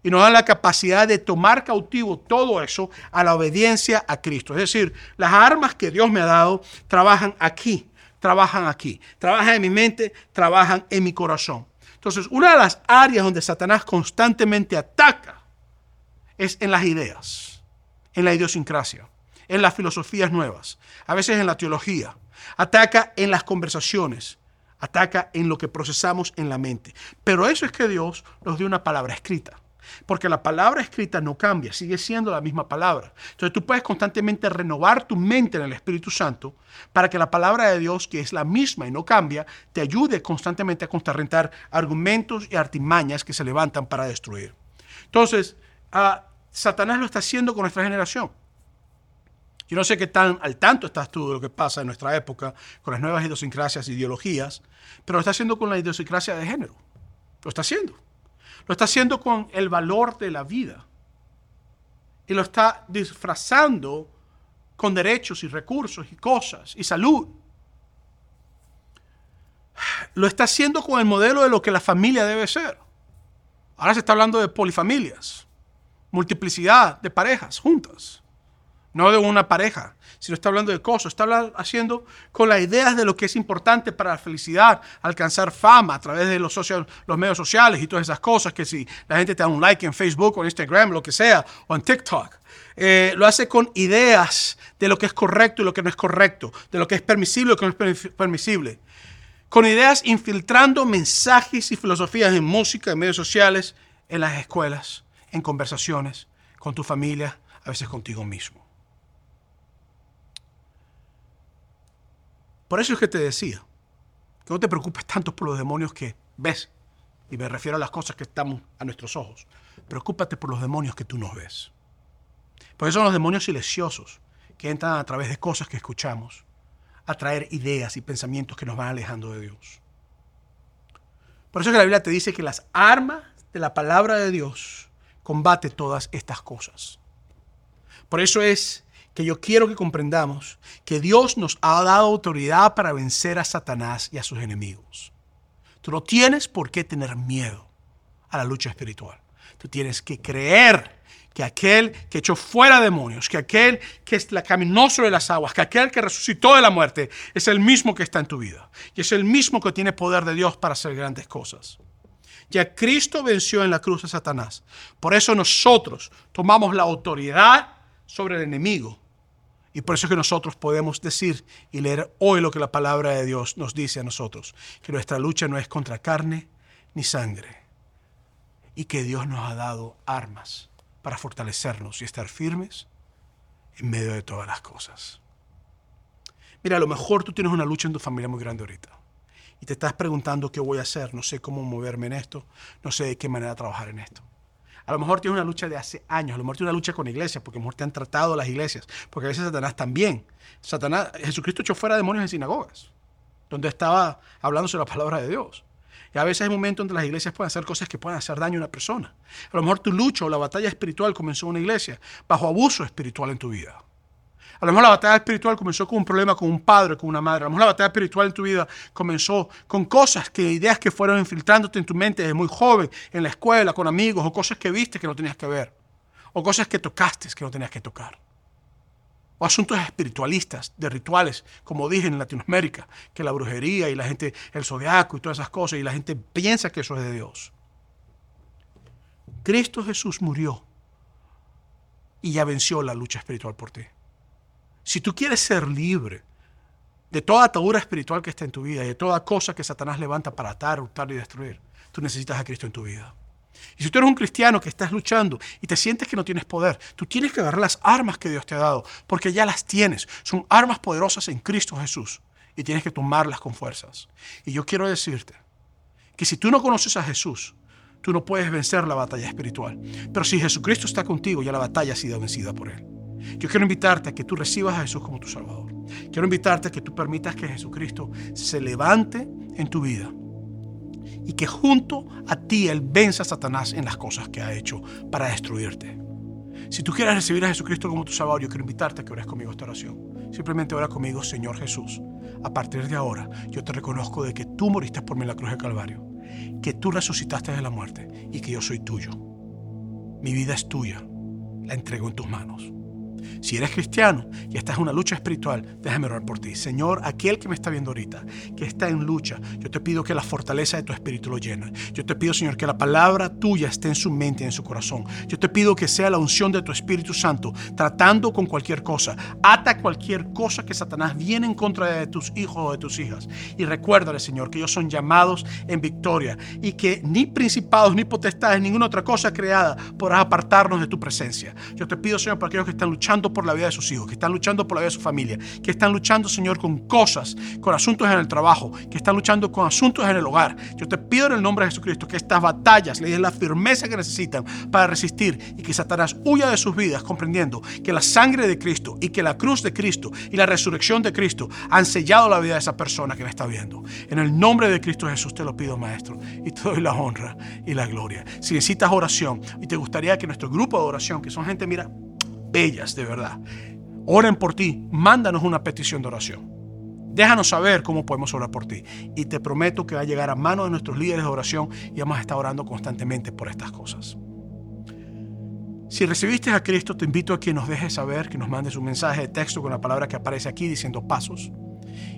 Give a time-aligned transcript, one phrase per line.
[0.03, 4.55] y nos dan la capacidad de tomar cautivo todo eso a la obediencia a Cristo.
[4.55, 7.89] Es decir, las armas que Dios me ha dado trabajan aquí,
[8.21, 11.67] trabajan aquí, trabajan en mi mente, trabajan en mi corazón.
[11.99, 15.41] Entonces, una de las áreas donde Satanás constantemente ataca
[16.37, 17.61] es en las ideas,
[18.15, 19.09] en la idiosincrasia,
[19.49, 22.17] en las filosofías nuevas, a veces en la teología.
[22.57, 24.39] Ataca en las conversaciones,
[24.79, 26.95] ataca en lo que procesamos en la mente.
[27.25, 29.59] Pero eso es que Dios nos dio una palabra escrita.
[30.07, 33.13] Porque la palabra escrita no cambia, sigue siendo la misma palabra.
[33.31, 36.55] Entonces tú puedes constantemente renovar tu mente en el Espíritu Santo
[36.93, 40.23] para que la palabra de Dios, que es la misma y no cambia, te ayude
[40.23, 44.55] constantemente a contrarrentar argumentos y artimañas que se levantan para destruir.
[45.05, 45.57] Entonces,
[45.93, 46.21] uh,
[46.51, 48.31] Satanás lo está haciendo con nuestra generación.
[49.69, 52.17] Yo no sé qué tan al tanto estás tú de lo que pasa en nuestra
[52.17, 54.63] época con las nuevas idiosincrasias e ideologías,
[55.05, 56.75] pero lo está haciendo con la idiosincrasia de género.
[57.45, 57.95] Lo está haciendo.
[58.69, 60.87] Lo está haciendo con el valor de la vida.
[62.27, 64.09] Y lo está disfrazando
[64.77, 67.29] con derechos y recursos y cosas y salud.
[70.15, 72.79] Lo está haciendo con el modelo de lo que la familia debe ser.
[73.79, 75.47] Ahora se está hablando de polifamilias,
[76.11, 78.23] multiplicidad de parejas juntas,
[78.93, 83.05] no de una pareja, sino está hablando de cosas, está haciendo con las ideas de
[83.05, 86.57] lo que es importante para la felicidad, alcanzar fama a través de los,
[87.07, 89.85] los medios sociales y todas esas cosas, que si la gente te da un like
[89.87, 92.37] en Facebook o en Instagram, lo que sea, o en TikTok.
[92.77, 95.97] Eh, lo hace con ideas de lo que es correcto y lo que no es
[95.97, 98.79] correcto, de lo que es permisible y lo que no es permisible.
[99.49, 103.75] Con ideas infiltrando mensajes y filosofías en música, en medios sociales,
[104.09, 106.29] en las escuelas, en conversaciones,
[106.59, 108.68] con tu familia, a veces contigo mismo.
[112.69, 113.65] Por eso es que te decía,
[114.45, 116.71] que no te preocupes tanto por los demonios que ves,
[117.31, 119.47] y me refiero a las cosas que están a nuestros ojos.
[119.89, 121.73] Preocúpate por los demonios que tú no ves.
[122.77, 124.21] Porque son los demonios silenciosos
[124.57, 126.45] que entran a través de cosas que escuchamos,
[127.07, 129.81] a traer ideas y pensamientos que nos van alejando de Dios.
[131.51, 134.31] Por eso es que la Biblia te dice que las armas de la palabra de
[134.31, 134.91] Dios
[135.23, 136.99] combate todas estas cosas.
[138.09, 138.85] Por eso es
[139.19, 144.11] que yo quiero que comprendamos que Dios nos ha dado autoridad para vencer a Satanás
[144.13, 145.13] y a sus enemigos.
[145.81, 147.67] Tú no tienes por qué tener miedo
[148.29, 149.19] a la lucha espiritual.
[149.59, 151.01] Tú tienes que creer
[151.35, 155.91] que aquel que echó fuera demonios, que aquel que caminó sobre las aguas, que aquel
[155.91, 158.71] que resucitó de la muerte, es el mismo que está en tu vida.
[158.95, 161.79] Y es el mismo que tiene poder de Dios para hacer grandes cosas.
[162.51, 164.63] Ya Cristo venció en la cruz a Satanás.
[165.01, 169.08] Por eso nosotros tomamos la autoridad sobre el enemigo
[169.79, 173.11] Y por eso es que nosotros podemos decir y leer hoy lo que la palabra
[173.11, 176.49] de Dios nos dice a nosotros, que nuestra lucha no es contra carne
[176.95, 177.63] ni sangre,
[178.75, 180.69] y que Dios nos ha dado armas
[181.01, 182.89] para fortalecernos y estar firmes
[183.77, 185.21] en medio de todas las cosas.
[186.65, 188.99] Mira, a lo mejor tú tienes una lucha en tu familia muy grande ahorita
[189.61, 192.45] y te estás preguntando qué voy a hacer, no sé cómo moverme en esto,
[192.83, 194.23] no sé de qué manera trabajar en esto.
[194.89, 196.95] A lo mejor tienes una lucha de hace años, a lo mejor tienes una lucha
[196.95, 199.77] con iglesias, porque a lo mejor te han tratado las iglesias, porque a veces Satanás
[199.77, 200.25] también.
[200.63, 202.91] Satanás, Jesucristo echó fuera demonios en sinagogas,
[203.51, 205.63] donde estaba hablando sobre la palabra de Dios.
[206.15, 208.57] Y a veces hay momentos donde las iglesias pueden hacer cosas que pueden hacer daño
[208.57, 209.15] a una persona.
[209.53, 212.83] A lo mejor tu lucha o la batalla espiritual comenzó en una iglesia bajo abuso
[212.83, 213.85] espiritual en tu vida.
[214.61, 217.21] A lo mejor la batalla espiritual comenzó con un problema con un padre, con una
[217.21, 217.45] madre.
[217.45, 220.91] A lo mejor la batalla espiritual en tu vida comenzó con cosas, que ideas que
[220.91, 224.59] fueron infiltrándote en tu mente desde muy joven, en la escuela, con amigos, o cosas
[224.59, 225.73] que viste que no tenías que ver,
[226.33, 228.19] o cosas que tocaste que no tenías que tocar.
[229.39, 234.35] O asuntos espiritualistas, de rituales, como dije en Latinoamérica, que la brujería y la gente,
[234.53, 237.53] el zodiaco y todas esas cosas, y la gente piensa que eso es de Dios.
[239.45, 240.65] Cristo Jesús murió
[242.21, 243.83] y ya venció la lucha espiritual por ti.
[244.89, 246.23] Si tú quieres ser libre
[247.11, 250.01] de toda atadura espiritual que está en tu vida y de toda cosa que Satanás
[250.01, 251.61] levanta para atar, hurtar y destruir,
[251.93, 253.15] tú necesitas a Cristo en tu vida.
[253.77, 256.47] Y si tú eres un cristiano que estás luchando y te sientes que no tienes
[256.47, 259.63] poder, tú tienes que agarrar las armas que Dios te ha dado, porque ya las
[259.67, 260.09] tienes.
[260.23, 262.23] Son armas poderosas en Cristo Jesús
[262.57, 264.09] y tienes que tomarlas con fuerzas.
[264.47, 265.35] Y yo quiero decirte
[266.17, 267.55] que si tú no conoces a Jesús,
[268.01, 269.79] tú no puedes vencer la batalla espiritual.
[270.15, 273.08] Pero si Jesucristo está contigo, ya la batalla ha sido vencida por Él.
[273.39, 275.73] Yo quiero invitarte a que tú recibas a Jesús como tu Salvador.
[276.13, 280.11] Quiero invitarte a que tú permitas que Jesucristo se levante en tu vida
[281.25, 284.83] y que junto a ti Él venza a Satanás en las cosas que ha hecho
[285.11, 285.99] para destruirte.
[286.71, 289.27] Si tú quieres recibir a Jesucristo como tu Salvador, yo quiero invitarte a que ores
[289.27, 289.99] conmigo esta oración.
[290.33, 292.01] Simplemente ora conmigo, Señor Jesús.
[292.45, 295.35] A partir de ahora, yo te reconozco de que tú moriste por mí en la
[295.35, 296.07] cruz de Calvario,
[296.63, 299.11] que tú resucitaste de la muerte y que yo soy tuyo.
[300.23, 301.03] Mi vida es tuya.
[301.65, 302.73] La entrego en tus manos.
[303.41, 306.55] Si eres cristiano y estás en una lucha espiritual, déjame orar por ti.
[306.55, 308.25] Señor, aquel que me está viendo ahorita,
[308.57, 311.73] que está en lucha, yo te pido que la fortaleza de tu espíritu lo llene.
[311.93, 314.63] Yo te pido, Señor, que la palabra tuya esté en su mente y en su
[314.63, 315.05] corazón.
[315.27, 319.17] Yo te pido que sea la unción de tu Espíritu Santo, tratando con cualquier cosa.
[319.43, 323.29] Ata cualquier cosa que Satanás viene en contra de tus hijos o de tus hijas.
[323.57, 328.61] Y recuérdale, Señor, que ellos son llamados en victoria y que ni principados, ni potestades,
[328.61, 331.55] ninguna otra cosa creada podrá apartarnos de tu presencia.
[331.75, 334.07] Yo te pido, Señor, para aquellos que están luchando por la vida de sus hijos,
[334.07, 337.35] que están luchando por la vida de su familia, que están luchando, Señor, con cosas,
[337.61, 340.55] con asuntos en el trabajo, que están luchando con asuntos en el hogar.
[340.77, 343.89] Yo te pido en el nombre de Jesucristo que estas batallas le den la firmeza
[343.89, 348.47] que necesitan para resistir y que Satanás huya de sus vidas, comprendiendo que la sangre
[348.47, 352.29] de Cristo y que la cruz de Cristo y la resurrección de Cristo han sellado
[352.29, 353.83] la vida de esa persona que me está viendo.
[354.11, 357.37] En el nombre de Cristo Jesús te lo pido, Maestro, y te doy la honra
[357.67, 358.25] y la gloria.
[358.41, 361.91] Si necesitas oración y te gustaría que nuestro grupo de oración, que son gente, mira,
[362.51, 363.39] bellas, de verdad.
[364.07, 366.59] Oren por ti, mándanos una petición de oración.
[367.13, 368.85] Déjanos saber cómo podemos orar por ti.
[369.17, 371.99] Y te prometo que va a llegar a manos de nuestros líderes de oración y
[372.01, 374.17] vamos a estar orando constantemente por estas cosas.
[375.91, 378.85] Si recibiste a Cristo, te invito a que nos dejes saber, que nos mandes un
[378.85, 381.51] mensaje de texto con la palabra que aparece aquí diciendo pasos.